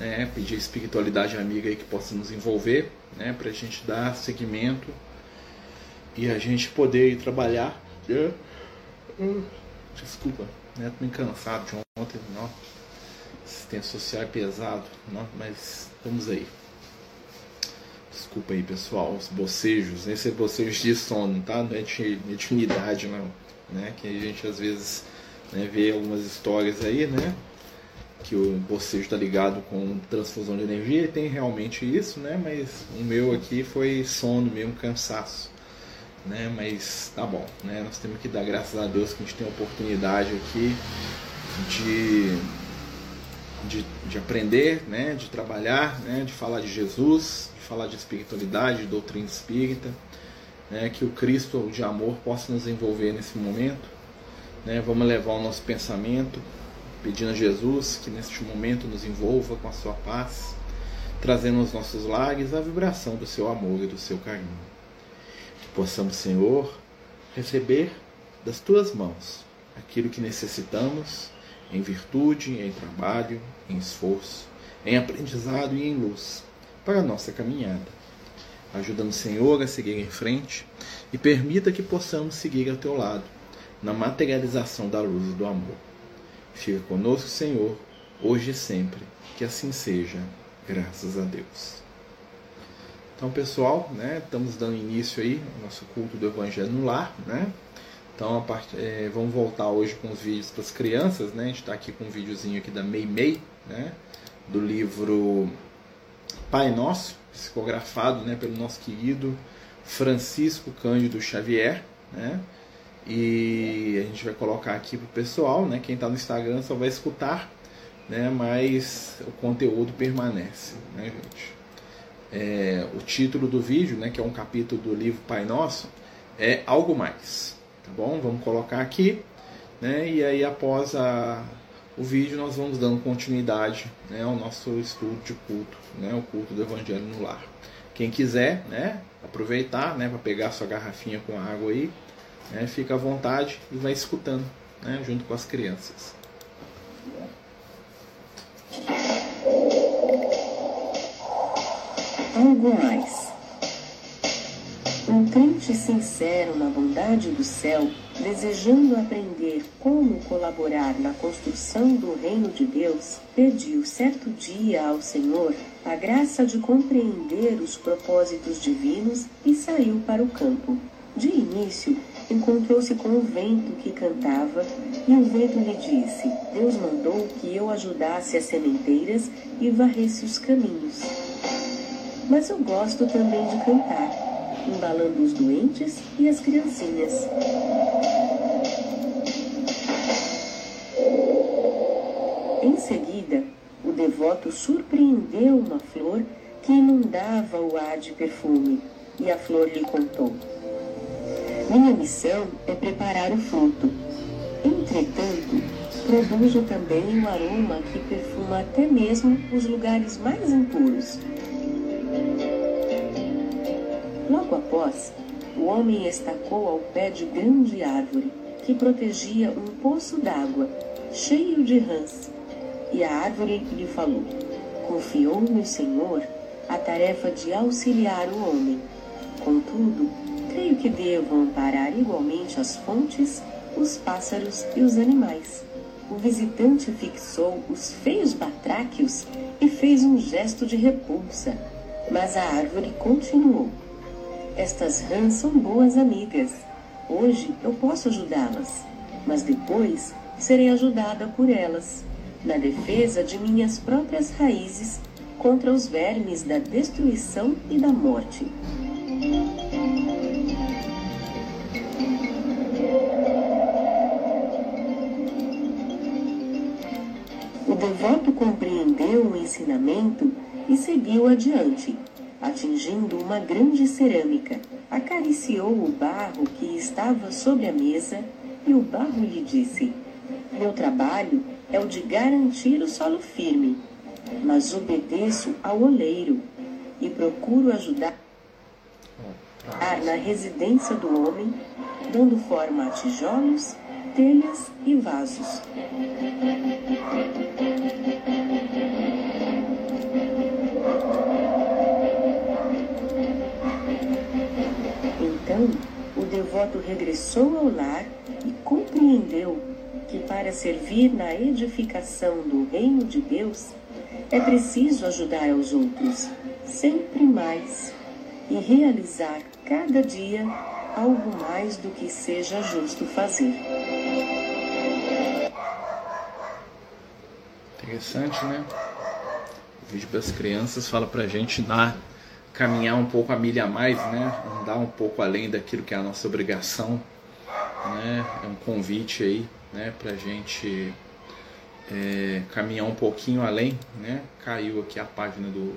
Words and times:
né, 0.00 0.30
pedir 0.34 0.56
espiritualidade 0.56 1.36
amiga 1.36 1.68
aí 1.68 1.76
que 1.76 1.84
possa 1.84 2.14
nos 2.14 2.32
envolver, 2.32 2.90
né, 3.18 3.34
para 3.34 3.50
a 3.50 3.52
gente 3.52 3.84
dar 3.86 4.16
seguimento 4.16 4.88
e 6.16 6.30
a 6.30 6.38
gente 6.38 6.70
poder 6.70 7.12
ir 7.12 7.16
trabalhar. 7.16 7.78
Né? 8.08 8.32
Desculpa, 9.94 10.44
né, 10.76 10.90
tô 10.98 11.04
meio 11.04 11.12
cansado 11.12 11.66
de 11.66 11.76
ontem, 11.98 12.18
não. 12.34 12.50
Assistência 13.44 13.98
social 13.98 14.22
é 14.22 14.26
pesado, 14.26 14.84
não, 15.12 15.26
mas 15.36 15.90
estamos 15.96 16.30
aí. 16.30 16.46
Desculpa 18.10 18.54
aí, 18.54 18.62
pessoal, 18.62 19.12
os 19.12 19.28
bocejos, 19.28 20.08
esse 20.08 20.28
é 20.28 20.30
bocejos 20.32 20.82
de 20.82 20.94
sono, 20.96 21.42
tá? 21.42 21.62
Não 21.62 21.76
é 21.76 21.82
de 21.82 22.18
mediunidade, 22.26 23.06
não. 23.06 23.30
Né? 23.68 23.92
Que 23.96 24.08
a 24.08 24.20
gente 24.20 24.46
às 24.46 24.58
vezes 24.58 25.04
né, 25.52 25.68
vê 25.72 25.92
algumas 25.92 26.20
histórias 26.24 26.84
aí, 26.84 27.06
né? 27.06 27.34
Que 28.22 28.34
o 28.34 28.52
bocejo 28.68 29.04
está 29.04 29.16
ligado 29.16 29.62
com 29.68 29.98
transfusão 30.10 30.56
de 30.56 30.62
energia, 30.62 31.02
e 31.02 31.08
tem 31.08 31.28
realmente 31.28 31.84
isso, 31.84 32.20
né? 32.20 32.40
Mas 32.42 32.84
o 32.98 33.02
meu 33.02 33.32
aqui 33.32 33.64
foi 33.64 34.04
sono 34.04 34.50
mesmo, 34.50 34.74
cansaço. 34.74 35.50
Né? 36.26 36.52
Mas 36.54 37.10
tá 37.16 37.24
bom, 37.24 37.46
né? 37.64 37.82
Nós 37.84 37.98
temos 37.98 38.20
que 38.20 38.28
dar 38.28 38.44
graças 38.44 38.78
a 38.78 38.86
Deus 38.86 39.14
que 39.14 39.22
a 39.22 39.26
gente 39.26 39.36
tem 39.36 39.46
a 39.46 39.50
oportunidade 39.50 40.30
aqui 40.34 40.76
de, 41.70 42.36
de, 43.68 43.84
de 44.06 44.18
aprender, 44.18 44.82
né? 44.86 45.14
De 45.14 45.30
trabalhar, 45.30 45.98
né? 46.00 46.24
De 46.26 46.32
falar 46.32 46.60
de 46.60 46.68
Jesus, 46.68 47.50
falar 47.70 47.86
de 47.86 47.94
espiritualidade, 47.94 48.82
de 48.82 48.86
doutrina 48.88 49.26
espírita, 49.26 49.88
né, 50.68 50.90
que 50.90 51.04
o 51.04 51.10
Cristo 51.10 51.70
de 51.72 51.84
amor 51.84 52.16
possa 52.24 52.52
nos 52.52 52.66
envolver 52.66 53.12
nesse 53.12 53.38
momento. 53.38 53.88
Né, 54.66 54.82
vamos 54.84 55.06
levar 55.06 55.34
o 55.34 55.42
nosso 55.42 55.62
pensamento, 55.62 56.40
pedindo 57.02 57.30
a 57.30 57.34
Jesus 57.34 58.00
que 58.02 58.10
neste 58.10 58.42
momento 58.44 58.86
nos 58.86 59.04
envolva 59.04 59.56
com 59.56 59.68
a 59.68 59.72
sua 59.72 59.94
paz, 59.94 60.54
trazendo 61.20 61.60
aos 61.60 61.72
nossos 61.72 62.04
lares 62.04 62.54
a 62.54 62.60
vibração 62.60 63.16
do 63.16 63.26
seu 63.26 63.48
amor 63.50 63.80
e 63.82 63.86
do 63.86 63.98
seu 63.98 64.18
carinho. 64.18 64.48
Que 65.62 65.68
possamos, 65.74 66.16
Senhor, 66.16 66.72
receber 67.34 67.92
das 68.44 68.60
tuas 68.60 68.94
mãos 68.94 69.44
aquilo 69.76 70.08
que 70.08 70.20
necessitamos 70.20 71.30
em 71.72 71.80
virtude, 71.80 72.60
em 72.60 72.72
trabalho, 72.72 73.40
em 73.68 73.76
esforço, 73.78 74.46
em 74.84 74.96
aprendizado 74.96 75.74
e 75.74 75.86
em 75.86 75.94
luz 75.94 76.42
para 76.84 77.00
a 77.00 77.02
nossa 77.02 77.32
caminhada. 77.32 78.00
Ajuda-nos, 78.72 79.16
Senhor, 79.16 79.60
a 79.62 79.66
seguir 79.66 79.98
em 79.98 80.06
frente 80.06 80.66
e 81.12 81.18
permita 81.18 81.72
que 81.72 81.82
possamos 81.82 82.34
seguir 82.34 82.70
ao 82.70 82.76
teu 82.76 82.96
lado, 82.96 83.24
na 83.82 83.92
materialização 83.92 84.88
da 84.88 85.00
luz 85.00 85.24
e 85.28 85.34
do 85.34 85.46
amor. 85.46 85.89
Fica 86.54 86.80
conosco, 86.80 87.28
Senhor, 87.28 87.76
hoje 88.22 88.50
e 88.50 88.54
sempre. 88.54 89.00
Que 89.36 89.44
assim 89.44 89.72
seja, 89.72 90.18
graças 90.68 91.18
a 91.18 91.22
Deus. 91.22 91.80
Então, 93.16 93.30
pessoal, 93.30 93.90
né, 93.94 94.22
estamos 94.24 94.56
dando 94.56 94.76
início 94.76 95.22
aí 95.22 95.42
ao 95.56 95.64
nosso 95.64 95.84
culto 95.94 96.16
do 96.16 96.26
Evangelho 96.26 96.70
no 96.70 96.86
Lar, 96.86 97.14
né? 97.26 97.52
Então, 98.14 98.38
a 98.38 98.40
part... 98.40 98.66
É, 98.76 99.10
vamos 99.12 99.32
voltar 99.32 99.68
hoje 99.68 99.94
com 99.94 100.10
os 100.10 100.20
vídeos 100.20 100.50
para 100.50 100.62
as 100.62 100.70
crianças, 100.70 101.32
né? 101.32 101.44
A 101.44 101.46
gente 101.46 101.60
está 101.60 101.72
aqui 101.72 101.92
com 101.92 102.04
um 102.04 102.10
videozinho 102.10 102.58
aqui 102.58 102.70
da 102.70 102.82
Mei 102.82 103.06
Mei, 103.06 103.40
né? 103.66 103.92
Do 104.48 104.60
livro 104.60 105.50
Pai 106.50 106.70
Nosso, 106.70 107.16
psicografado 107.32 108.24
né, 108.24 108.36
pelo 108.36 108.56
nosso 108.56 108.80
querido 108.80 109.36
Francisco 109.84 110.70
Cândido 110.82 111.20
Xavier. 111.20 111.84
Né? 112.12 112.40
E 113.06 113.98
a 113.98 114.06
gente 114.06 114.24
vai 114.24 114.34
colocar 114.34 114.74
aqui 114.74 114.96
para 114.96 115.04
o 115.04 115.08
pessoal, 115.08 115.66
né? 115.66 115.80
quem 115.82 115.94
está 115.94 116.08
no 116.08 116.14
Instagram 116.14 116.62
só 116.62 116.74
vai 116.74 116.88
escutar, 116.88 117.50
né? 118.08 118.30
mas 118.30 119.16
o 119.26 119.32
conteúdo 119.32 119.92
permanece. 119.92 120.74
Né, 120.94 121.04
gente? 121.04 121.60
É, 122.32 122.86
o 122.94 122.98
título 122.98 123.48
do 123.48 123.60
vídeo, 123.60 123.96
né, 123.96 124.10
que 124.10 124.20
é 124.20 124.22
um 124.22 124.30
capítulo 124.30 124.80
do 124.80 124.94
livro 124.94 125.20
Pai 125.26 125.44
Nosso, 125.44 125.88
é 126.38 126.62
Algo 126.66 126.94
Mais. 126.94 127.56
Tá 127.84 127.90
bom? 127.96 128.20
Vamos 128.22 128.44
colocar 128.44 128.80
aqui. 128.80 129.22
Né? 129.80 130.08
E 130.08 130.24
aí, 130.24 130.44
após 130.44 130.94
a, 130.94 131.42
o 131.96 132.02
vídeo 132.02 132.36
nós 132.36 132.56
vamos 132.56 132.78
dando 132.78 133.02
continuidade 133.02 133.90
né, 134.08 134.22
ao 134.22 134.36
nosso 134.36 134.78
estudo 134.78 135.22
de 135.24 135.34
culto, 135.34 135.76
né, 135.98 136.14
o 136.14 136.22
culto 136.22 136.54
do 136.54 136.62
Evangelho 136.62 137.04
no 137.04 137.22
lar. 137.22 137.42
Quem 137.94 138.10
quiser 138.10 138.64
né, 138.68 139.00
aproveitar 139.22 139.98
né, 139.98 140.08
para 140.08 140.18
pegar 140.18 140.50
sua 140.52 140.66
garrafinha 140.66 141.20
com 141.26 141.38
água 141.38 141.70
aí, 141.70 141.90
né, 142.50 142.66
fica 142.66 142.94
à 142.94 142.96
vontade 142.96 143.60
e 143.70 143.76
vai 143.76 143.92
escutando 143.92 144.44
né, 144.82 145.02
junto 145.06 145.24
com 145.24 145.34
as 145.34 145.44
crianças. 145.44 146.14
Algo 152.36 152.74
mais. 152.82 153.30
Um 155.08 155.26
crente 155.28 155.74
sincero 155.74 156.56
na 156.56 156.66
bondade 156.66 157.30
do 157.30 157.42
céu, 157.42 157.90
desejando 158.20 158.96
aprender 158.96 159.64
como 159.80 160.20
colaborar 160.20 160.98
na 161.00 161.12
construção 161.14 161.96
do 161.96 162.14
reino 162.20 162.48
de 162.48 162.64
Deus, 162.64 163.18
pediu 163.34 163.84
certo 163.84 164.30
dia 164.30 164.86
ao 164.86 165.02
Senhor 165.02 165.52
a 165.84 165.96
graça 165.96 166.46
de 166.46 166.58
compreender 166.58 167.60
os 167.60 167.76
propósitos 167.76 168.62
divinos 168.62 169.26
e 169.44 169.54
saiu 169.54 170.00
para 170.06 170.22
o 170.22 170.28
campo. 170.28 170.78
De 171.16 171.28
início, 171.28 171.96
encontrou-se 172.34 172.94
com 172.94 173.08
o 173.08 173.20
vento 173.20 173.72
que 173.82 173.90
cantava, 173.90 174.64
e 175.06 175.12
o 175.12 175.24
vento 175.24 175.58
lhe 175.58 175.74
disse: 175.74 176.30
Deus 176.52 176.76
mandou 176.76 177.26
que 177.40 177.54
eu 177.54 177.70
ajudasse 177.70 178.36
as 178.36 178.44
sementeiras 178.44 179.30
e 179.60 179.70
varresse 179.70 180.24
os 180.24 180.38
caminhos. 180.38 181.00
Mas 182.28 182.48
eu 182.48 182.58
gosto 182.58 183.06
também 183.06 183.46
de 183.48 183.64
cantar 183.64 184.30
embalando 184.66 185.22
os 185.22 185.32
doentes 185.32 185.98
e 186.18 186.28
as 186.28 186.40
criancinhas. 186.40 187.28
Em 192.62 192.76
seguida, 192.76 193.42
o 193.84 193.92
devoto 193.92 194.52
surpreendeu 194.52 195.58
uma 195.58 195.78
flor 195.78 196.22
que 196.62 196.72
inundava 196.72 197.58
o 197.58 197.76
ar 197.76 197.98
de 197.98 198.12
perfume, 198.12 198.80
e 199.18 199.30
a 199.30 199.38
flor 199.38 199.68
lhe 199.68 199.80
contou: 199.80 200.32
Minha 201.70 201.92
missão 201.92 202.48
é 202.66 202.74
preparar 202.74 203.30
o 203.30 203.36
fruto. 203.36 203.88
Entretanto, 204.64 205.62
produzo 206.04 206.62
também 206.62 207.20
o 207.20 207.28
aroma 207.28 207.80
que 207.92 208.00
perfuma 208.08 208.58
até 208.58 208.88
mesmo 208.88 209.38
os 209.56 209.66
lugares 209.66 210.18
mais 210.18 210.50
impuros. 210.50 211.20
Logo 214.28 214.56
após, 214.56 215.12
o 215.56 215.66
homem 215.66 216.08
estacou 216.08 216.66
ao 216.66 216.78
pé 216.92 217.08
de 217.08 217.24
grande 217.26 217.84
árvore 217.84 218.32
que 218.64 218.74
protegia 218.74 219.52
um 219.52 219.80
poço 219.80 220.20
d'água 220.20 220.68
cheio 221.12 221.62
de 221.62 221.78
rãs. 221.78 222.32
E 222.92 223.04
a 223.04 223.12
árvore 223.12 223.58
lhe 223.76 223.86
falou: 223.86 224.24
Confiou 224.88 225.40
no 225.40 225.64
Senhor 225.64 226.20
a 226.68 226.76
tarefa 226.76 227.30
de 227.30 227.52
auxiliar 227.52 228.26
o 228.26 228.50
homem. 228.50 228.80
Contudo, 229.44 230.10
creio 230.50 230.76
que 230.76 230.88
devo 230.88 231.34
amparar 231.42 231.96
igualmente 231.96 232.60
as 232.60 232.76
fontes, 232.76 233.42
os 233.76 233.96
pássaros 233.96 234.66
e 234.76 234.80
os 234.80 234.96
animais. 234.96 235.64
O 236.10 236.16
visitante 236.16 236.90
fixou 236.90 237.62
os 237.70 237.92
feios 237.92 238.34
batráquios 238.34 239.26
e 239.60 239.68
fez 239.68 240.02
um 240.02 240.18
gesto 240.18 240.66
de 240.66 240.76
repulsa, 240.76 241.56
mas 242.10 242.36
a 242.36 242.42
árvore 242.42 242.92
continuou. 242.98 243.68
Estas 244.56 245.00
rãs 245.02 245.34
são 245.34 245.50
boas 245.50 245.96
amigas. 245.96 246.50
Hoje 247.08 247.54
eu 247.62 247.72
posso 247.74 248.08
ajudá-las, 248.08 248.84
mas 249.26 249.42
depois 249.42 250.12
serei 250.38 250.68
ajudada 250.70 251.28
por 251.28 251.48
elas, 251.48 252.04
na 252.44 252.56
defesa 252.56 253.22
de 253.22 253.38
minhas 253.38 253.78
próprias 253.78 254.30
raízes 254.30 254.98
contra 255.38 255.72
os 255.72 255.86
vermes 255.86 256.42
da 256.42 256.58
destruição 256.58 257.54
e 257.70 257.78
da 257.78 257.88
morte. 257.88 258.46
Devoto 268.00 268.32
compreendeu 268.32 269.26
o 269.26 269.36
ensinamento 269.36 270.32
e 270.66 270.74
seguiu 270.74 271.26
adiante 271.26 271.94
atingindo 272.40 273.18
uma 273.18 273.38
grande 273.38 273.86
cerâmica. 273.86 274.58
Acariciou 274.90 275.70
o 275.70 275.92
barro 275.92 276.44
que 276.58 276.78
estava 276.78 277.30
sobre 277.30 277.68
a 277.68 277.72
mesa 277.72 278.24
e 278.66 278.72
o 278.72 278.80
barro 278.80 279.20
lhe 279.20 279.42
disse: 279.42 279.92
Meu 280.50 280.72
trabalho 280.72 281.44
é 281.70 281.78
o 281.78 281.86
de 281.86 282.00
garantir 282.00 282.80
o 282.80 282.88
solo 282.88 283.18
firme, 283.18 283.76
mas 284.44 284.72
obedeço 284.72 285.54
ao 285.62 285.82
oleiro 285.82 286.40
e 287.02 287.10
procuro 287.10 287.70
ajudar 287.70 288.18
na 290.06 290.14
residência 290.14 290.96
do 290.96 291.28
homem, 291.28 291.52
dando 292.10 292.38
forma 292.48 292.86
a 292.86 292.90
tijolos, 292.90 293.76
telhas 294.16 294.70
e 294.86 294.94
vasos. 294.94 295.60
Gato 306.60 306.78
regressou 306.78 307.56
ao 307.56 307.74
lar 307.74 308.04
e 308.44 308.52
compreendeu 308.64 309.58
que 310.08 310.18
para 310.18 310.52
servir 310.52 311.10
na 311.10 311.34
edificação 311.34 312.42
do 312.42 312.68
reino 312.70 313.02
de 313.04 313.18
Deus 313.18 313.68
é 314.30 314.38
preciso 314.38 315.06
ajudar 315.06 315.48
aos 315.48 315.72
outros, 315.72 316.28
sempre 316.66 317.22
mais, 317.22 317.94
e 318.50 318.56
realizar 318.56 319.40
cada 319.64 320.02
dia 320.02 320.42
algo 320.94 321.34
mais 321.38 321.78
do 321.78 321.88
que 321.94 322.10
seja 322.10 322.60
justo 322.60 323.06
fazer. 323.06 323.54
Interessante, 327.82 328.44
né? 328.44 328.64
O 329.82 329.92
vídeo 329.92 330.08
das 330.12 330.30
crianças 330.30 330.88
fala 330.88 331.06
pra 331.06 331.26
gente 331.26 331.62
dar, 331.62 331.96
caminhar 332.52 332.96
um 332.96 333.06
pouco 333.06 333.32
a 333.32 333.36
milha 333.36 333.64
a 333.64 333.66
mais, 333.66 333.96
né? 333.96 334.32
Andar 334.60 334.76
um 334.76 334.86
pouco 334.86 335.22
além 335.22 335.50
daquilo 335.50 335.82
que 335.82 335.94
é 335.94 335.96
a 335.96 336.02
nossa 336.02 336.26
obrigação, 336.26 337.00
né? 337.94 338.24
É 338.44 338.46
um 338.46 338.54
convite 338.54 339.22
aí, 339.22 339.48
né? 339.72 339.92
Pra 339.98 340.14
gente 340.14 340.92
é, 341.90 342.42
caminhar 342.52 342.86
um 342.86 342.94
pouquinho 342.94 343.42
além, 343.42 343.78
né? 344.00 344.22
Caiu 344.44 344.80
aqui 344.80 345.00
a 345.00 345.04
página 345.04 345.48
do, 345.48 345.72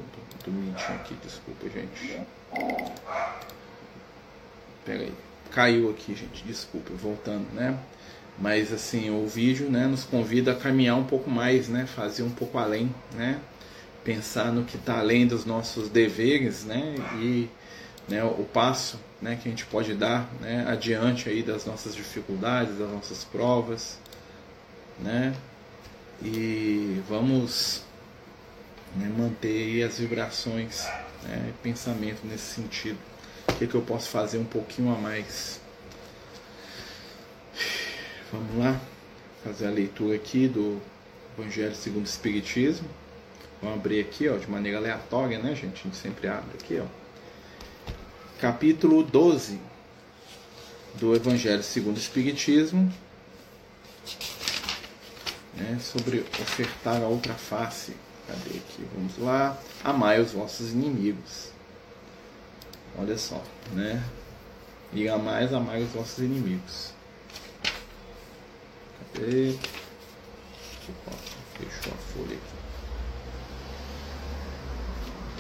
do, 0.46 0.52
do 0.52 0.78
aqui, 0.94 1.16
desculpa, 1.24 1.68
gente. 1.70 2.22
Pera 4.86 5.02
aí. 5.02 5.14
Caiu 5.52 5.90
aqui, 5.90 6.16
gente, 6.16 6.44
desculpa, 6.44 6.92
voltando, 6.94 7.48
né? 7.54 7.78
Mas 8.40 8.74
assim, 8.74 9.12
o 9.12 9.28
vídeo, 9.28 9.70
né, 9.70 9.86
nos 9.86 10.04
convida 10.04 10.52
a 10.54 10.56
caminhar 10.56 10.98
um 10.98 11.04
pouco 11.04 11.30
mais, 11.30 11.68
né? 11.68 11.86
Fazer 11.86 12.24
um 12.24 12.32
pouco 12.32 12.58
além, 12.58 12.94
né? 13.14 13.40
Pensar 14.04 14.52
no 14.52 14.66
que 14.66 14.76
está 14.76 15.00
além 15.00 15.26
dos 15.26 15.46
nossos 15.46 15.90
deveres, 15.90 16.66
né? 16.66 16.96
E 17.16 17.50
né, 18.08 18.24
o 18.24 18.44
passo 18.44 19.00
né, 19.22 19.40
que 19.42 19.48
a 19.48 19.52
gente 19.52 19.66
pode 19.66 19.94
dar 19.94 20.30
né, 20.42 20.66
adiante 20.68 21.30
aí 21.30 21.42
das 21.42 21.66
nossas 21.66 21.96
dificuldades, 21.96 22.78
das 22.78 22.90
nossas 22.90 23.24
provas, 23.24 23.98
né? 25.00 25.34
E 26.22 27.02
vamos 27.08 27.84
né, 28.96 29.12
manter 29.18 29.84
as 29.84 29.98
vibrações, 29.98 30.86
né, 31.24 31.54
pensamento 31.62 32.26
nesse 32.26 32.56
sentido. 32.56 32.98
O 33.50 33.54
que, 33.54 33.68
que 33.68 33.76
eu 33.76 33.82
posso 33.82 34.10
fazer 34.10 34.38
um 34.38 34.46
pouquinho 34.46 34.94
a 34.94 34.98
mais? 34.98 35.60
Vamos 38.32 38.58
lá, 38.58 38.80
fazer 39.44 39.68
a 39.68 39.70
leitura 39.70 40.16
aqui 40.16 40.48
do 40.48 40.82
Evangelho 41.38 41.76
segundo 41.76 42.06
o 42.06 42.10
Espiritismo. 42.10 42.88
Vamos 43.64 43.80
abrir 43.80 44.02
aqui, 44.02 44.28
ó, 44.28 44.36
de 44.36 44.52
maneira 44.52 44.78
aleatória, 44.78 45.40
né, 45.40 45.56
gente? 45.56 45.80
A 45.80 45.84
gente 45.84 45.96
sempre 45.96 46.28
abre 46.28 46.58
aqui, 46.62 46.82
ó. 46.82 46.86
Capítulo 48.38 49.02
12 49.02 49.58
do 50.96 51.16
Evangelho 51.16 51.64
segundo 51.64 51.96
o 51.96 52.00
Espiritismo, 52.00 52.94
né, 55.54 55.80
sobre 55.80 56.26
ofertar 56.42 57.02
a 57.02 57.08
outra 57.08 57.36
face. 57.36 57.96
Cadê 58.28 58.58
aqui? 58.58 58.86
Vamos 58.96 59.18
lá. 59.18 59.58
Amai 59.82 60.20
os 60.20 60.34
vossos 60.34 60.74
inimigos. 60.74 61.54
Olha 62.98 63.18
só, 63.18 63.42
né? 63.72 64.04
E 64.92 65.08
a 65.08 65.18
mais 65.18 65.54
amai 65.54 65.84
os 65.84 65.92
vossos 65.92 66.20
inimigos. 66.20 66.92
Cadê? 69.14 69.56
Opa, 70.90 71.18
fechou 71.58 71.94
a 71.94 71.98
folha 72.14 72.36
aqui. 72.36 72.64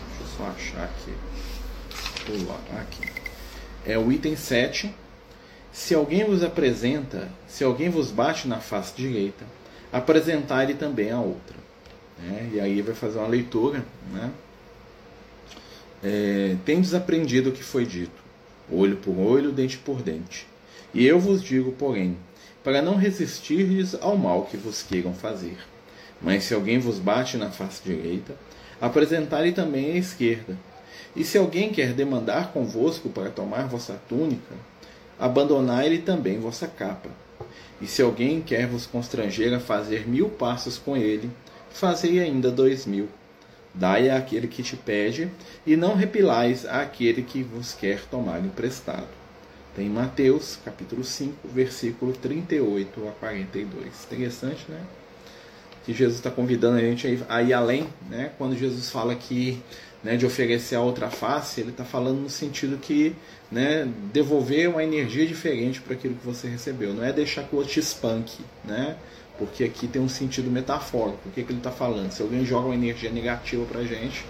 Deixa 0.09 0.22
eu 0.22 0.22
só 0.37 0.45
achar 0.45 0.83
aqui. 0.83 1.13
Pular 2.25 2.81
aqui. 2.81 3.09
É 3.85 3.97
o 3.97 4.11
item 4.11 4.35
7. 4.35 4.93
Se 5.71 5.95
alguém 5.95 6.23
vos 6.23 6.43
apresenta, 6.43 7.29
se 7.47 7.63
alguém 7.63 7.89
vos 7.89 8.11
bate 8.11 8.47
na 8.47 8.59
face 8.59 8.93
direita, 8.95 9.45
apresentar-lhe 9.91 10.73
também 10.73 11.11
a 11.11 11.19
outra. 11.19 11.55
Né? 12.19 12.51
E 12.53 12.59
aí 12.59 12.81
vai 12.81 12.93
fazer 12.93 13.17
uma 13.17 13.27
leitura, 13.27 13.83
né? 14.11 14.31
é, 16.03 16.57
tendes 16.65 16.93
aprendido 16.93 17.49
o 17.49 17.53
que 17.53 17.63
foi 17.63 17.85
dito, 17.85 18.21
olho 18.69 18.97
por 18.97 19.17
olho, 19.17 19.51
dente 19.51 19.77
por 19.77 20.01
dente. 20.01 20.45
E 20.93 21.05
eu 21.05 21.19
vos 21.19 21.41
digo, 21.41 21.71
porém, 21.71 22.17
para 22.63 22.81
não 22.81 22.95
resistirdes 22.95 23.95
ao 23.95 24.17
mal 24.17 24.43
que 24.43 24.57
vos 24.57 24.83
queiram 24.83 25.13
fazer. 25.13 25.57
Mas 26.21 26.43
se 26.43 26.53
alguém 26.53 26.77
vos 26.77 26.99
bate 26.99 27.37
na 27.37 27.49
face 27.49 27.81
direita, 27.83 28.35
apresentai-lhe 28.83 29.53
também 29.53 29.93
a 29.93 29.97
esquerda. 29.97 30.57
E 31.15 31.23
se 31.23 31.37
alguém 31.37 31.71
quer 31.71 31.93
demandar 31.93 32.51
convosco 32.51 33.07
para 33.07 33.29
tomar 33.29 33.65
vossa 33.65 33.97
túnica, 34.09 34.55
abandonai-lhe 35.17 35.99
também 35.99 36.37
vossa 36.37 36.67
capa. 36.67 37.09
E 37.81 37.87
se 37.87 38.01
alguém 38.01 38.41
quer 38.41 38.67
vos 38.67 38.85
constranger 38.85 39.53
a 39.53 39.59
fazer 39.61 40.05
mil 40.05 40.27
passos 40.27 40.77
com 40.77 40.97
ele, 40.97 41.31
fazei 41.71 42.19
ainda 42.19 42.51
dois 42.51 42.85
mil. 42.85 43.07
Dai 43.73 44.09
àquele 44.09 44.47
que 44.47 44.61
te 44.61 44.75
pede, 44.75 45.31
e 45.65 45.77
não 45.77 45.95
repilais 45.95 46.65
àquele 46.65 47.23
que 47.23 47.41
vos 47.41 47.73
quer 47.73 48.01
tomar 48.11 48.39
emprestado. 48.39 49.07
Tem 49.73 49.87
Mateus, 49.87 50.59
capítulo 50.63 51.05
5, 51.05 51.47
versículo 51.47 52.11
38 52.11 53.07
a 53.07 53.11
42. 53.13 53.87
Interessante, 54.05 54.65
né? 54.67 54.81
Que 55.85 55.93
Jesus 55.93 56.17
está 56.17 56.31
convidando 56.31 56.77
a 56.77 56.81
gente 56.81 57.23
a 57.27 57.41
ir 57.41 57.53
além, 57.53 57.87
né? 58.09 58.31
Quando 58.37 58.57
Jesus 58.57 58.89
fala 58.89 59.15
que 59.15 59.61
né, 60.03 60.17
de 60.17 60.25
oferecer 60.25 60.75
a 60.75 60.81
outra 60.81 61.09
face, 61.09 61.61
ele 61.61 61.69
está 61.69 61.85
falando 61.85 62.19
no 62.19 62.29
sentido 62.29 62.77
que 62.77 63.15
né, 63.51 63.87
devolver 64.11 64.69
uma 64.69 64.83
energia 64.83 65.25
diferente 65.25 65.79
para 65.79 65.93
aquilo 65.93 66.15
que 66.15 66.25
você 66.25 66.47
recebeu. 66.47 66.93
Não 66.93 67.03
é 67.03 67.13
deixar 67.13 67.43
que 67.43 67.55
o 67.55 67.59
outro 67.59 67.73
te 67.73 67.79
espanque, 67.79 68.43
né? 68.65 68.97
porque 69.37 69.63
aqui 69.63 69.87
tem 69.87 70.01
um 70.01 70.09
sentido 70.09 70.49
metafórico. 70.49 71.27
O 71.27 71.31
que, 71.31 71.43
que 71.43 71.51
ele 71.51 71.59
está 71.59 71.71
falando? 71.71 72.11
Se 72.11 72.21
alguém 72.21 72.45
joga 72.45 72.67
uma 72.67 72.75
energia 72.75 73.09
negativa 73.09 73.65
para 73.65 73.81
a 73.81 73.83
gente, 73.83 74.25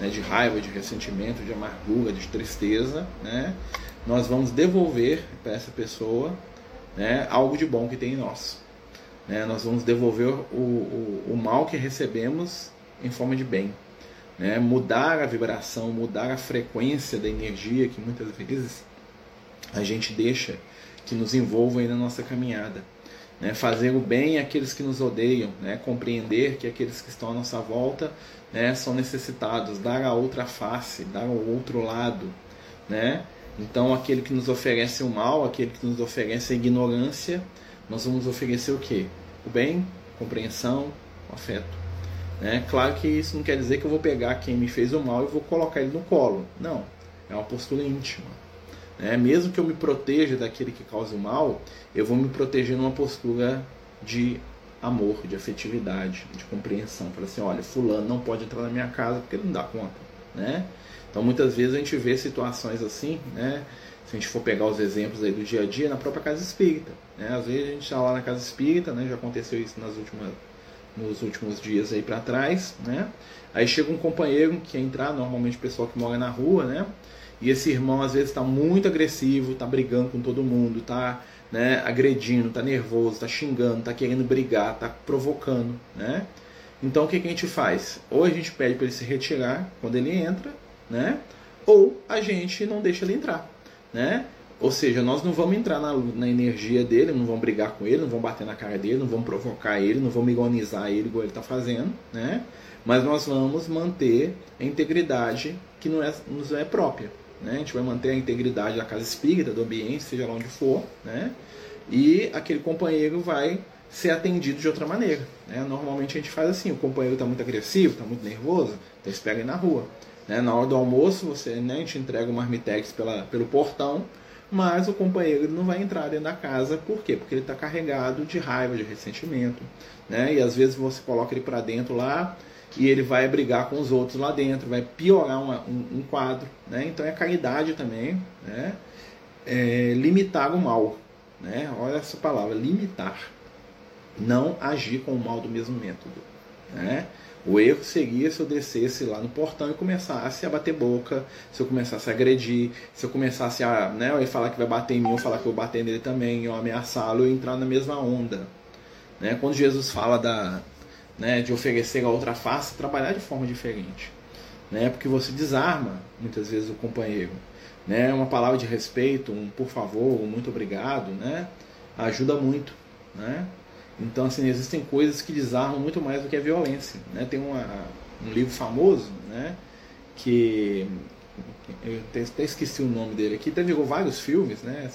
né, 0.00 0.08
de 0.08 0.20
raiva, 0.20 0.60
de 0.60 0.68
ressentimento, 0.70 1.42
de 1.42 1.52
amargura, 1.52 2.12
de 2.12 2.26
tristeza, 2.28 3.06
né, 3.22 3.54
nós 4.06 4.26
vamos 4.26 4.50
devolver 4.50 5.22
para 5.42 5.52
essa 5.52 5.70
pessoa 5.70 6.32
né, 6.96 7.26
algo 7.30 7.56
de 7.56 7.66
bom 7.66 7.88
que 7.88 7.96
tem 7.96 8.14
em 8.14 8.16
nós. 8.16 8.58
Né, 9.28 9.44
nós 9.44 9.64
vamos 9.64 9.82
devolver 9.82 10.28
o, 10.28 10.56
o, 10.56 11.24
o 11.32 11.36
mal 11.36 11.66
que 11.66 11.76
recebemos 11.76 12.70
em 13.02 13.10
forma 13.10 13.34
de 13.34 13.44
bem. 13.44 13.74
Né, 14.38 14.58
mudar 14.58 15.20
a 15.20 15.26
vibração, 15.26 15.90
mudar 15.90 16.30
a 16.30 16.36
frequência 16.36 17.18
da 17.18 17.28
energia 17.28 17.88
que 17.88 18.00
muitas 18.00 18.28
vezes 18.36 18.84
a 19.72 19.82
gente 19.82 20.12
deixa 20.12 20.56
que 21.04 21.14
nos 21.14 21.34
envolva 21.34 21.80
aí 21.80 21.88
na 21.88 21.96
nossa 21.96 22.22
caminhada 22.22 22.82
né, 23.40 23.54
fazer 23.54 23.90
o 23.90 24.00
bem 24.00 24.38
àqueles 24.38 24.72
que 24.72 24.82
nos 24.82 25.00
odeiam, 25.00 25.50
né, 25.60 25.78
compreender 25.84 26.56
que 26.56 26.66
aqueles 26.66 27.00
que 27.00 27.10
estão 27.10 27.30
à 27.30 27.34
nossa 27.34 27.60
volta 27.60 28.12
né, 28.52 28.74
são 28.74 28.94
necessitados, 28.94 29.78
dar 29.78 30.02
a 30.02 30.12
outra 30.12 30.46
face, 30.46 31.04
dar 31.04 31.24
o 31.24 31.54
outro 31.54 31.82
lado. 31.82 32.26
Né? 32.88 33.24
Então, 33.58 33.92
aquele 33.92 34.22
que 34.22 34.32
nos 34.32 34.48
oferece 34.48 35.02
o 35.02 35.08
mal, 35.08 35.44
aquele 35.44 35.70
que 35.70 35.86
nos 35.86 36.00
oferece 36.00 36.52
a 36.52 36.56
ignorância, 36.56 37.42
nós 37.88 38.04
vamos 38.04 38.26
oferecer 38.26 38.72
o 38.72 38.78
quê? 38.78 39.06
O 39.44 39.50
bem, 39.50 39.86
compreensão, 40.18 40.92
o 41.30 41.34
afeto. 41.34 41.76
Né? 42.40 42.64
Claro 42.68 42.94
que 42.94 43.08
isso 43.08 43.36
não 43.36 43.42
quer 43.42 43.56
dizer 43.56 43.78
que 43.78 43.84
eu 43.84 43.90
vou 43.90 43.98
pegar 43.98 44.34
quem 44.36 44.56
me 44.56 44.68
fez 44.68 44.92
o 44.92 45.00
mal 45.00 45.24
e 45.24 45.26
vou 45.26 45.40
colocar 45.40 45.80
ele 45.80 45.92
no 45.92 46.00
colo. 46.04 46.44
Não, 46.60 46.84
é 47.30 47.34
uma 47.34 47.44
postura 47.44 47.82
íntima. 47.82 48.26
Né? 48.98 49.16
Mesmo 49.16 49.52
que 49.52 49.58
eu 49.58 49.64
me 49.64 49.74
proteja 49.74 50.36
daquele 50.36 50.72
que 50.72 50.84
causa 50.84 51.14
o 51.14 51.18
mal, 51.18 51.60
eu 51.94 52.04
vou 52.04 52.16
me 52.16 52.28
proteger 52.28 52.76
numa 52.76 52.90
postura 52.90 53.64
de 54.02 54.40
amor, 54.82 55.26
de 55.26 55.34
afetividade, 55.34 56.26
de 56.36 56.44
compreensão. 56.44 57.10
Falar 57.10 57.26
assim, 57.26 57.40
olha, 57.40 57.62
fulano 57.62 58.08
não 58.08 58.20
pode 58.20 58.44
entrar 58.44 58.62
na 58.62 58.68
minha 58.68 58.88
casa 58.88 59.20
porque 59.20 59.36
ele 59.36 59.44
não 59.44 59.52
dá 59.52 59.62
conta, 59.62 59.94
né? 60.34 60.66
Então 61.10 61.22
muitas 61.22 61.54
vezes 61.54 61.74
a 61.74 61.78
gente 61.78 61.96
vê 61.96 62.16
situações 62.16 62.82
assim, 62.82 63.18
né? 63.34 63.64
Se 64.06 64.16
a 64.16 64.20
gente 64.20 64.28
for 64.28 64.42
pegar 64.42 64.66
os 64.66 64.78
exemplos 64.78 65.24
aí 65.24 65.32
do 65.32 65.42
dia 65.42 65.62
a 65.62 65.66
dia 65.66 65.88
na 65.88 65.96
própria 65.96 66.22
casa 66.22 66.42
espírita, 66.42 66.92
né? 67.18 67.28
Às 67.36 67.46
vezes 67.46 67.62
a 67.62 67.72
gente 67.72 67.82
está 67.82 68.00
lá 68.00 68.12
na 68.12 68.22
casa 68.22 68.38
espírita, 68.38 68.92
né? 68.92 69.06
Já 69.08 69.14
aconteceu 69.14 69.60
isso 69.60 69.78
nas 69.80 69.96
últimas 69.96 70.30
nos 70.96 71.20
últimos 71.22 71.60
dias 71.60 71.92
aí 71.92 72.02
para 72.02 72.18
trás, 72.20 72.74
né? 72.84 73.08
Aí 73.52 73.66
chega 73.68 73.92
um 73.92 73.96
companheiro 73.96 74.52
que 74.60 74.72
quer 74.72 74.78
entrar, 74.78 75.12
normalmente 75.12 75.56
o 75.56 75.60
pessoal 75.60 75.88
que 75.88 75.98
mora 75.98 76.18
na 76.18 76.28
rua, 76.28 76.64
né? 76.64 76.86
E 77.40 77.50
esse 77.50 77.70
irmão 77.70 78.02
às 78.02 78.14
vezes 78.14 78.30
está 78.30 78.40
muito 78.40 78.88
agressivo, 78.88 79.52
está 79.52 79.66
brigando 79.66 80.08
com 80.08 80.20
todo 80.20 80.42
mundo, 80.42 80.78
está 80.78 81.22
né, 81.52 81.82
agredindo, 81.84 82.48
está 82.48 82.62
nervoso, 82.62 83.14
está 83.14 83.28
xingando, 83.28 83.80
está 83.80 83.92
querendo 83.92 84.24
brigar, 84.24 84.74
está 84.74 84.88
provocando, 84.88 85.78
né? 85.94 86.26
Então 86.82 87.04
o 87.04 87.08
que, 87.08 87.20
que 87.20 87.26
a 87.26 87.30
gente 87.30 87.46
faz? 87.46 88.00
Ou 88.10 88.24
a 88.24 88.30
gente 88.30 88.50
pede 88.52 88.74
para 88.74 88.84
ele 88.84 88.92
se 88.92 89.04
retirar 89.04 89.70
quando 89.80 89.96
ele 89.96 90.10
entra, 90.10 90.52
né? 90.90 91.18
Ou 91.66 92.00
a 92.08 92.20
gente 92.20 92.64
não 92.64 92.80
deixa 92.80 93.04
ele 93.04 93.14
entrar, 93.14 93.48
né? 93.92 94.24
Ou 94.58 94.72
seja, 94.72 95.02
nós 95.02 95.22
não 95.22 95.32
vamos 95.32 95.56
entrar 95.56 95.78
na, 95.78 95.92
na, 95.92 96.28
energia 96.28 96.82
dele, 96.82 97.12
não 97.12 97.26
vamos 97.26 97.40
brigar 97.40 97.72
com 97.72 97.86
ele, 97.86 97.98
não 97.98 98.08
vamos 98.08 98.22
bater 98.22 98.46
na 98.46 98.54
cara 98.54 98.78
dele, 98.78 98.96
não 98.96 99.06
vamos 99.06 99.26
provocar 99.26 99.80
ele, 99.80 100.00
não 100.00 100.08
vamos 100.08 100.32
ironizar 100.32 100.90
ele 100.90 101.08
igual 101.08 101.24
ele 101.24 101.30
está 101.30 101.42
fazendo, 101.42 101.92
né? 102.12 102.42
Mas 102.84 103.04
nós 103.04 103.26
vamos 103.26 103.68
manter 103.68 104.34
a 104.58 104.64
integridade 104.64 105.56
que 105.78 105.88
não 105.88 106.02
é, 106.02 106.14
nos 106.28 106.52
é 106.52 106.64
própria 106.64 107.10
né? 107.40 107.52
a 107.52 107.58
gente 107.58 107.74
vai 107.74 107.82
manter 107.82 108.10
a 108.10 108.14
integridade 108.14 108.76
da 108.76 108.84
casa 108.84 109.02
espírita, 109.02 109.50
do 109.52 109.62
ambiente, 109.62 110.02
seja 110.02 110.26
lá 110.26 110.34
onde 110.34 110.44
for, 110.44 110.82
né? 111.04 111.30
e 111.90 112.30
aquele 112.32 112.60
companheiro 112.60 113.20
vai 113.20 113.60
ser 113.90 114.10
atendido 114.10 114.58
de 114.58 114.66
outra 114.66 114.86
maneira. 114.86 115.26
Né? 115.46 115.64
Normalmente 115.68 116.18
a 116.18 116.20
gente 116.20 116.30
faz 116.30 116.50
assim, 116.50 116.72
o 116.72 116.76
companheiro 116.76 117.14
está 117.14 117.24
muito 117.24 117.40
agressivo, 117.40 117.92
está 117.92 118.04
muito 118.04 118.24
nervoso, 118.24 118.74
então 119.00 119.12
espera 119.12 119.38
ele 119.38 119.46
na 119.46 119.56
rua. 119.56 119.86
Né? 120.26 120.40
Na 120.40 120.54
hora 120.54 120.66
do 120.66 120.74
almoço, 120.74 121.26
você, 121.26 121.56
né, 121.56 121.74
a 121.74 121.78
gente 121.78 121.98
entrega 121.98 122.30
o 122.30 122.34
marmitex 122.34 122.90
pela, 122.92 123.22
pelo 123.22 123.46
portão, 123.46 124.04
mas 124.50 124.88
o 124.88 124.92
companheiro 124.92 125.50
não 125.50 125.64
vai 125.64 125.82
entrar 125.82 126.08
dentro 126.08 126.24
da 126.24 126.32
casa, 126.32 126.76
por 126.76 127.02
quê? 127.02 127.16
Porque 127.16 127.34
ele 127.34 127.42
está 127.42 127.54
carregado 127.54 128.24
de 128.24 128.38
raiva, 128.38 128.76
de 128.76 128.82
ressentimento. 128.82 129.62
Né? 130.08 130.34
E 130.34 130.42
às 130.42 130.54
vezes 130.54 130.76
você 130.76 131.00
coloca 131.04 131.34
ele 131.34 131.40
para 131.40 131.60
dentro 131.60 131.94
lá, 131.94 132.36
e 132.76 132.88
ele 132.88 133.02
vai 133.02 133.26
brigar 133.26 133.70
com 133.70 133.80
os 133.80 133.90
outros 133.90 134.20
lá 134.20 134.30
dentro, 134.30 134.68
vai 134.68 134.82
piorar 134.82 135.42
uma, 135.42 135.60
um, 135.62 135.98
um, 135.98 136.02
quadro. 136.08 136.46
Né? 136.68 136.86
Então 136.86 137.06
é 137.06 137.10
caridade 137.10 137.72
também, 137.72 138.20
né? 138.46 138.74
É 139.46 139.94
limitar 139.94 140.54
o 140.54 140.58
mal. 140.58 140.98
Né? 141.40 141.72
Olha 141.80 141.96
essa 141.96 142.16
palavra, 142.16 142.54
limitar. 142.54 143.18
Não 144.18 144.56
agir 144.60 145.00
com 145.00 145.12
o 145.12 145.18
mal 145.18 145.40
do 145.40 145.48
mesmo 145.48 145.78
método. 145.78 146.16
Né? 146.74 147.06
O 147.46 147.60
erro 147.60 147.84
seria 147.84 148.28
se 148.28 148.40
eu 148.40 148.46
descesse 148.46 149.04
lá 149.04 149.20
no 149.20 149.28
portão 149.28 149.70
e 149.70 149.74
começasse 149.74 150.44
a 150.44 150.50
bater 150.50 150.74
boca, 150.74 151.24
se 151.52 151.62
eu 151.62 151.66
começasse 151.66 152.10
a 152.10 152.12
agredir, 152.12 152.72
se 152.92 153.06
eu 153.06 153.10
começasse 153.10 153.62
a 153.62 153.88
né, 153.90 154.10
eu 154.10 154.26
falar 154.26 154.50
que 154.50 154.58
vai 154.58 154.66
bater 154.66 154.94
em 154.94 155.00
mim, 155.00 155.12
ou 155.12 155.16
falar 155.16 155.38
que 155.38 155.46
eu 155.46 155.52
vou 155.52 155.64
bater 155.64 155.84
nele 155.84 156.00
também, 156.00 156.44
eu 156.44 156.52
ameaçá-lo, 156.52 157.24
eu 157.24 157.30
entrar 157.30 157.56
na 157.56 157.64
mesma 157.64 158.00
onda. 158.00 158.48
Né? 159.20 159.38
Quando 159.40 159.54
Jesus 159.54 159.92
fala 159.92 160.18
da, 160.18 160.60
né, 161.16 161.40
de 161.40 161.52
oferecer 161.52 162.04
a 162.04 162.08
outra 162.08 162.34
face, 162.34 162.74
trabalhar 162.74 163.12
de 163.12 163.20
forma 163.20 163.46
diferente. 163.46 164.10
Né, 164.68 164.90
porque 164.90 165.06
você 165.06 165.30
desarma 165.30 166.00
muitas 166.20 166.50
vezes 166.50 166.68
o 166.68 166.74
companheiro. 166.74 167.30
Né, 167.86 168.12
uma 168.12 168.26
palavra 168.26 168.58
de 168.58 168.66
respeito, 168.66 169.30
um 169.30 169.48
por 169.48 169.68
favor, 169.68 170.20
um 170.20 170.26
muito 170.26 170.50
obrigado, 170.50 171.12
né, 171.12 171.46
ajuda 171.96 172.34
muito. 172.34 172.72
Né? 173.14 173.46
Então, 174.00 174.26
assim, 174.26 174.48
existem 174.48 174.80
coisas 174.80 175.22
que 175.22 175.32
desarmam 175.32 175.80
muito 175.80 176.00
mais 176.00 176.22
do 176.22 176.28
que 176.28 176.36
a 176.36 176.40
violência. 176.40 177.00
Né? 177.14 177.26
Tem 177.28 177.40
uma, 177.40 177.64
um 178.24 178.32
livro 178.32 178.52
famoso 178.52 179.10
né, 179.28 179.56
que 180.16 180.86
eu 181.84 182.00
até 182.10 182.42
esqueci 182.42 182.82
o 182.82 182.86
nome 182.86 183.14
dele 183.14 183.34
aqui, 183.34 183.50
teve 183.50 183.72
vários 183.72 184.20
filmes, 184.20 184.62
né, 184.62 184.90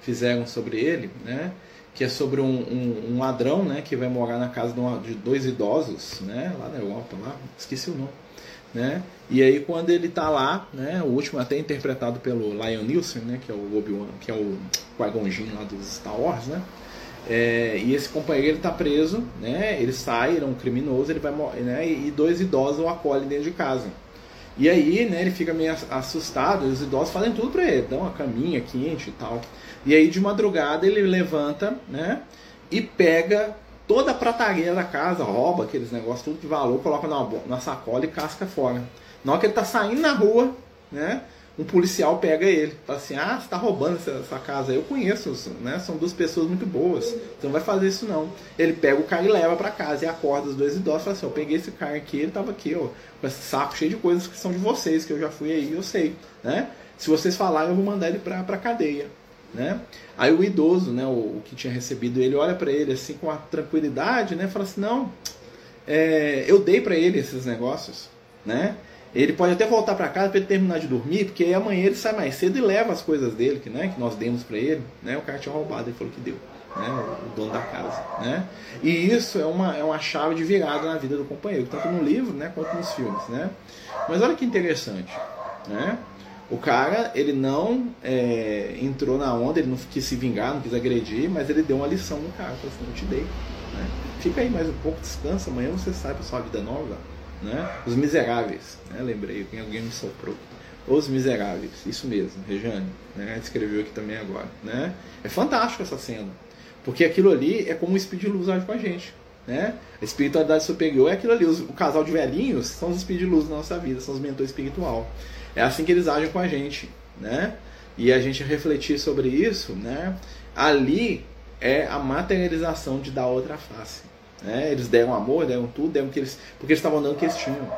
fizeram 0.00 0.46
sobre 0.46 0.78
ele, 0.78 1.10
né, 1.24 1.52
que 1.94 2.04
é 2.04 2.08
sobre 2.08 2.40
um, 2.40 2.44
um, 2.44 3.14
um, 3.14 3.18
ladrão, 3.18 3.64
né, 3.64 3.82
que 3.82 3.96
vai 3.96 4.08
morar 4.08 4.38
na 4.38 4.48
casa 4.48 4.72
de, 4.72 4.80
uma, 4.80 4.98
de, 4.98 5.14
dois 5.14 5.46
idosos, 5.46 6.20
né, 6.20 6.54
lá 6.58 6.68
na 6.68 6.78
Europa, 6.78 7.16
lá, 7.22 7.36
esqueci 7.58 7.90
o 7.90 7.94
nome, 7.94 8.10
né, 8.74 9.02
e 9.30 9.42
aí 9.42 9.60
quando 9.60 9.90
ele 9.90 10.08
tá 10.08 10.28
lá, 10.28 10.68
né, 10.72 11.02
o 11.04 11.08
último 11.08 11.40
até 11.40 11.58
interpretado 11.58 12.20
pelo 12.20 12.50
Lion 12.52 12.82
Nielsen, 12.82 13.22
né, 13.22 13.40
que 13.44 13.50
é 13.50 13.54
o 13.54 13.78
Obi-Wan, 13.78 14.08
que 14.20 14.30
é 14.30 14.34
o 14.34 14.58
Qui-Gon 14.96 15.54
lá 15.54 15.64
dos 15.64 15.86
Star 15.86 16.20
Wars, 16.20 16.46
né, 16.46 16.62
é, 17.28 17.78
e 17.84 17.94
esse 17.94 18.08
companheiro 18.08 18.48
ele 18.48 18.58
tá 18.58 18.70
preso, 18.70 19.22
né, 19.40 19.76
ele 19.80 19.92
sai, 19.92 20.36
ele 20.36 20.44
é 20.44 20.48
um 20.48 20.54
criminoso, 20.54 21.12
ele 21.12 21.20
vai, 21.20 21.32
né, 21.60 21.86
e 21.86 22.10
dois 22.10 22.40
idosos 22.40 22.80
o 22.80 22.88
acolhem 22.88 23.28
dentro 23.28 23.44
de 23.44 23.50
casa. 23.50 23.86
E 24.56 24.68
aí, 24.68 25.08
né, 25.08 25.20
ele 25.20 25.30
fica 25.30 25.54
meio 25.54 25.76
assustado, 25.90 26.64
os 26.64 26.82
idosos 26.82 27.12
fazem 27.12 27.32
tudo 27.32 27.50
para 27.50 27.64
ele, 27.64 27.82
dão 27.82 28.00
uma 28.00 28.10
caminha 28.10 28.60
quente 28.60 29.10
e 29.10 29.12
tal. 29.12 29.40
E 29.86 29.94
aí 29.94 30.08
de 30.08 30.20
madrugada 30.20 30.84
ele 30.84 31.02
levanta, 31.02 31.76
né? 31.88 32.22
E 32.68 32.80
pega 32.80 33.56
toda 33.86 34.10
a 34.10 34.14
prataria 34.14 34.74
da 34.74 34.82
casa, 34.82 35.22
rouba 35.22 35.64
aqueles 35.64 35.92
negócios 35.92 36.22
tudo 36.22 36.40
de 36.40 36.46
valor, 36.48 36.82
coloca 36.82 37.06
na 37.46 37.60
sacola 37.60 38.04
e 38.04 38.08
casca 38.08 38.46
fora. 38.46 38.82
Na 39.24 39.32
hora 39.32 39.40
que 39.40 39.46
ele 39.46 39.52
tá 39.52 39.64
saindo 39.64 40.00
na 40.00 40.12
rua, 40.12 40.52
né? 40.90 41.22
Um 41.58 41.64
policial 41.64 42.18
pega 42.18 42.46
ele, 42.46 42.72
fala 42.86 42.98
assim: 42.98 43.16
Ah, 43.16 43.40
você 43.40 43.48
tá 43.48 43.56
roubando 43.56 43.96
essa, 43.96 44.12
essa 44.12 44.38
casa. 44.38 44.72
Eu 44.72 44.82
conheço, 44.82 45.34
né? 45.60 45.80
São 45.80 45.96
duas 45.96 46.12
pessoas 46.12 46.46
muito 46.46 46.64
boas. 46.64 47.06
Você 47.06 47.16
não 47.42 47.50
vai 47.50 47.60
fazer 47.60 47.88
isso 47.88 48.06
não. 48.06 48.30
Ele 48.56 48.74
pega 48.74 49.00
o 49.00 49.04
cara 49.04 49.24
e 49.24 49.28
leva 49.28 49.56
para 49.56 49.70
casa 49.70 50.04
e 50.04 50.08
acorda 50.08 50.48
os 50.48 50.54
dois 50.54 50.76
idosos 50.76 51.02
fala 51.02 51.16
assim: 51.16 51.26
Eu 51.26 51.32
peguei 51.32 51.56
esse 51.56 51.72
cara 51.72 51.96
aqui, 51.96 52.18
ele 52.18 52.30
tava 52.30 52.52
aqui, 52.52 52.76
ó, 52.76 52.88
com 53.20 53.26
esse 53.26 53.42
saco 53.42 53.76
cheio 53.76 53.90
de 53.90 53.96
coisas 53.96 54.28
que 54.28 54.38
são 54.38 54.52
de 54.52 54.58
vocês, 54.58 55.04
que 55.04 55.12
eu 55.12 55.18
já 55.18 55.30
fui 55.30 55.50
aí, 55.50 55.72
eu 55.72 55.82
sei, 55.82 56.14
né? 56.44 56.70
Se 56.96 57.10
vocês 57.10 57.36
falarem, 57.36 57.70
eu 57.70 57.76
vou 57.76 57.84
mandar 57.84 58.08
ele 58.08 58.18
pra, 58.20 58.42
pra 58.44 58.56
cadeia. 58.56 59.06
Né? 59.52 59.80
Aí 60.16 60.30
o 60.30 60.44
idoso, 60.44 60.90
né, 60.90 61.06
o, 61.06 61.38
o 61.38 61.42
que 61.42 61.56
tinha 61.56 61.72
recebido 61.72 62.20
ele, 62.20 62.36
olha 62.36 62.54
para 62.54 62.70
ele 62.70 62.92
assim 62.92 63.14
com 63.14 63.30
a 63.30 63.36
tranquilidade, 63.36 64.34
né, 64.34 64.46
fala 64.46 64.64
assim: 64.64 64.80
não, 64.80 65.10
é, 65.86 66.44
eu 66.46 66.58
dei 66.58 66.80
para 66.82 66.94
ele 66.94 67.18
esses 67.18 67.46
negócios, 67.46 68.08
né? 68.44 68.76
Ele 69.14 69.32
pode 69.32 69.52
até 69.52 69.66
voltar 69.66 69.94
para 69.94 70.08
casa 70.08 70.28
para 70.28 70.38
ele 70.38 70.46
terminar 70.46 70.78
de 70.78 70.86
dormir, 70.86 71.24
porque 71.26 71.44
aí 71.44 71.54
amanhã 71.54 71.86
ele 71.86 71.94
sai 71.94 72.12
mais 72.14 72.34
cedo 72.34 72.58
e 72.58 72.60
leva 72.60 72.92
as 72.92 73.00
coisas 73.00 73.32
dele, 73.34 73.58
que, 73.58 73.70
né, 73.70 73.90
que 73.94 73.98
nós 73.98 74.14
demos 74.14 74.42
para 74.42 74.56
ele, 74.56 74.82
né? 75.02 75.16
O 75.16 75.22
cara 75.22 75.38
tinha 75.38 75.54
roubado, 75.54 75.88
ele 75.88 75.96
falou 75.96 76.12
que 76.12 76.20
deu, 76.20 76.36
né? 76.76 76.88
O 77.26 77.36
dono 77.36 77.52
da 77.52 77.60
casa, 77.60 78.02
né? 78.20 78.44
E 78.82 78.90
isso 78.90 79.38
é 79.38 79.46
uma, 79.46 79.76
é 79.76 79.82
uma 79.82 79.98
chave 79.98 80.34
de 80.34 80.44
virada 80.44 80.86
na 80.86 80.98
vida 80.98 81.16
do 81.16 81.24
companheiro, 81.24 81.66
tanto 81.70 81.88
no 81.88 82.02
livro, 82.02 82.32
né, 82.32 82.52
quanto 82.54 82.76
nos 82.76 82.92
filmes, 82.92 83.26
né? 83.28 83.50
Mas 84.08 84.20
olha 84.20 84.34
que 84.34 84.44
interessante, 84.44 85.12
né? 85.66 85.98
O 86.50 86.56
cara, 86.56 87.12
ele 87.14 87.32
não 87.32 87.88
é, 88.02 88.78
entrou 88.80 89.18
na 89.18 89.34
onda, 89.34 89.58
ele 89.58 89.68
não 89.68 89.76
quis 89.76 90.02
se 90.04 90.16
vingar, 90.16 90.54
não 90.54 90.62
quis 90.62 90.72
agredir, 90.72 91.28
mas 91.28 91.50
ele 91.50 91.62
deu 91.62 91.76
uma 91.76 91.86
lição 91.86 92.18
no 92.18 92.32
cara. 92.32 92.54
Falou 92.54 92.72
assim, 92.74 92.86
eu 92.88 92.94
te 92.94 93.04
dei. 93.04 93.20
Né? 93.20 93.86
Fica 94.20 94.40
aí 94.40 94.48
mais 94.48 94.66
um 94.66 94.72
pouco, 94.82 94.98
descansa, 94.98 95.50
amanhã 95.50 95.70
você 95.70 95.92
sai 95.92 96.14
para 96.14 96.22
sua 96.22 96.40
vida 96.40 96.60
nova. 96.60 96.96
Né? 97.42 97.70
Os 97.86 97.94
Miseráveis, 97.94 98.78
né? 98.90 99.00
lembrei, 99.02 99.46
alguém 99.60 99.82
me 99.82 99.92
soprou. 99.92 100.34
Os 100.86 101.06
Miseráveis, 101.06 101.72
isso 101.86 102.06
mesmo, 102.06 102.42
Rejane, 102.48 102.86
né? 103.14 103.38
escreveu 103.42 103.82
aqui 103.82 103.90
também 103.90 104.16
agora. 104.16 104.46
Né? 104.64 104.94
É 105.22 105.28
fantástico 105.28 105.82
essa 105.82 105.98
cena, 105.98 106.28
porque 106.84 107.04
aquilo 107.04 107.30
ali 107.30 107.68
é 107.68 107.74
como 107.74 107.92
o 107.92 107.96
Espírito 107.96 108.26
de 108.26 108.32
Luz 108.32 108.48
age 108.48 108.64
com 108.64 108.72
a 108.72 108.78
gente. 108.78 109.12
Né? 109.46 109.74
A 110.00 110.04
espiritualidade 110.04 110.64
superior 110.64 111.10
é 111.10 111.14
aquilo 111.14 111.32
ali, 111.32 111.46
o 111.46 111.72
casal 111.72 112.04
de 112.04 112.12
velhinhos 112.12 112.66
são 112.66 112.90
os 112.90 112.98
espíritos 112.98 113.28
de 113.28 113.34
luz 113.34 113.48
na 113.48 113.56
nossa 113.56 113.78
vida, 113.78 113.98
são 113.98 114.14
os 114.14 114.20
mentores 114.20 114.50
espiritual. 114.50 115.10
É 115.56 115.62
assim 115.62 115.84
que 115.84 115.92
eles 115.92 116.06
agem 116.06 116.28
com 116.30 116.38
a 116.38 116.46
gente, 116.46 116.90
né? 117.18 117.54
E 117.96 118.12
a 118.12 118.20
gente 118.20 118.42
refletir 118.42 118.98
sobre 118.98 119.28
isso, 119.28 119.72
né? 119.72 120.14
Ali 120.54 121.24
é 121.60 121.86
a 121.86 121.98
materialização 121.98 123.00
de 123.00 123.10
dar 123.10 123.26
outra 123.26 123.56
face. 123.56 124.02
Né? 124.42 124.72
Eles 124.72 124.88
deram 124.88 125.14
amor, 125.14 125.46
deram 125.46 125.66
tudo, 125.66 125.88
deram 125.88 126.08
que 126.08 126.20
eles, 126.20 126.38
porque 126.58 126.72
eles 126.72 126.78
estavam 126.78 127.02
dando 127.02 127.14
o 127.14 127.18
que 127.18 127.24
eles 127.24 127.36
tinham. 127.36 127.68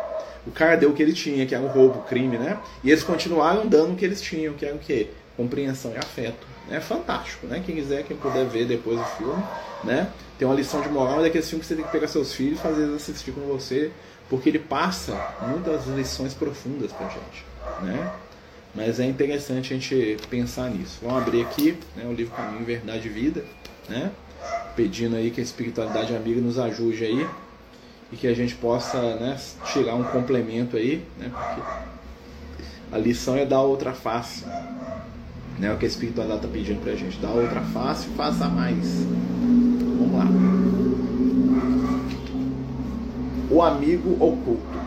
O 0.47 0.51
cara 0.51 0.77
deu 0.77 0.91
o 0.91 0.95
que 0.95 1.03
ele 1.03 1.13
tinha, 1.13 1.45
que 1.47 1.55
era 1.55 1.63
um 1.63 1.69
roubo, 1.69 2.03
crime, 2.09 2.39
né? 2.39 2.59
E 2.83 2.91
eles 2.91 3.03
continuaram 3.03 3.67
dando 3.67 3.93
o 3.93 3.97
que 3.97 4.05
eles 4.05 4.21
tinham, 4.21 4.55
que 4.55 4.65
era 4.65 4.75
o 4.75 4.79
quê? 4.79 5.09
Compreensão 5.37 5.93
e 5.93 5.99
afeto. 5.99 6.47
É 6.71 6.81
fantástico, 6.81 7.47
né? 7.47 7.63
Quem 7.65 7.75
quiser, 7.75 8.05
quem 8.05 8.17
puder 8.17 8.47
ver 8.47 8.67
depois 8.67 8.99
o 8.99 9.05
filme, 9.05 9.43
né? 9.85 10.09
Tem 10.39 10.49
uma 10.49 10.55
lição 10.55 10.81
de 10.81 10.89
moral, 10.89 11.21
é 11.21 11.25
daqueles 11.25 11.49
filmes 11.49 11.67
que 11.67 11.75
você 11.75 11.77
tem 11.77 11.85
que 11.85 11.93
pegar 11.93 12.09
seus 12.09 12.33
filhos 12.33 12.59
e 12.59 12.63
fazer 12.63 12.83
eles 12.83 12.97
assistir 12.97 13.33
com 13.33 13.43
você, 13.43 13.91
porque 14.31 14.49
ele 14.49 14.59
passa 14.59 15.13
muitas 15.47 15.87
lições 15.87 16.33
profundas 16.33 16.91
pra 16.93 17.09
gente 17.09 17.51
né? 17.83 18.13
Mas 18.75 19.01
é 19.01 19.05
interessante 19.05 19.73
a 19.73 19.77
gente 19.77 20.17
pensar 20.29 20.71
nisso. 20.71 20.99
Vamos 21.03 21.23
abrir 21.23 21.43
aqui 21.43 21.77
né, 21.97 22.05
o 22.07 22.13
livro 22.13 22.35
Caminho, 22.35 22.65
Verdade 22.65 23.09
e 23.09 23.11
Vida, 23.11 23.45
né? 23.89 24.11
Pedindo 24.81 25.15
aí 25.15 25.31
que 25.31 25.43
a 25.43 25.45
espiritualidade 25.45 26.17
amiga 26.17 26.41
nos 26.41 26.59
ajude 26.59 27.05
aí 27.05 27.29
e 28.11 28.17
que 28.17 28.27
a 28.27 28.33
gente 28.33 28.55
possa 28.55 28.99
né, 29.17 29.39
tirar 29.71 29.95
um 29.95 30.05
complemento 30.05 30.75
aí, 30.75 31.05
né? 31.19 31.31
Porque 31.31 31.61
a 32.91 32.97
lição 32.97 33.37
é 33.37 33.45
dar 33.45 33.61
outra 33.61 33.93
face, 33.93 34.47
né? 35.59 35.71
O 35.71 35.77
que 35.77 35.85
a 35.85 35.89
espiritualidade 35.89 36.47
está 36.47 36.51
pedindo 36.51 36.81
para 36.81 36.93
a 36.93 36.97
gente, 36.97 37.19
dar 37.19 37.29
outra 37.29 37.61
face 37.61 38.09
faça 38.17 38.49
mais. 38.49 39.05
Vamos 39.99 40.15
lá. 40.15 40.25
O 43.51 43.61
amigo 43.61 44.13
oculto, 44.15 44.79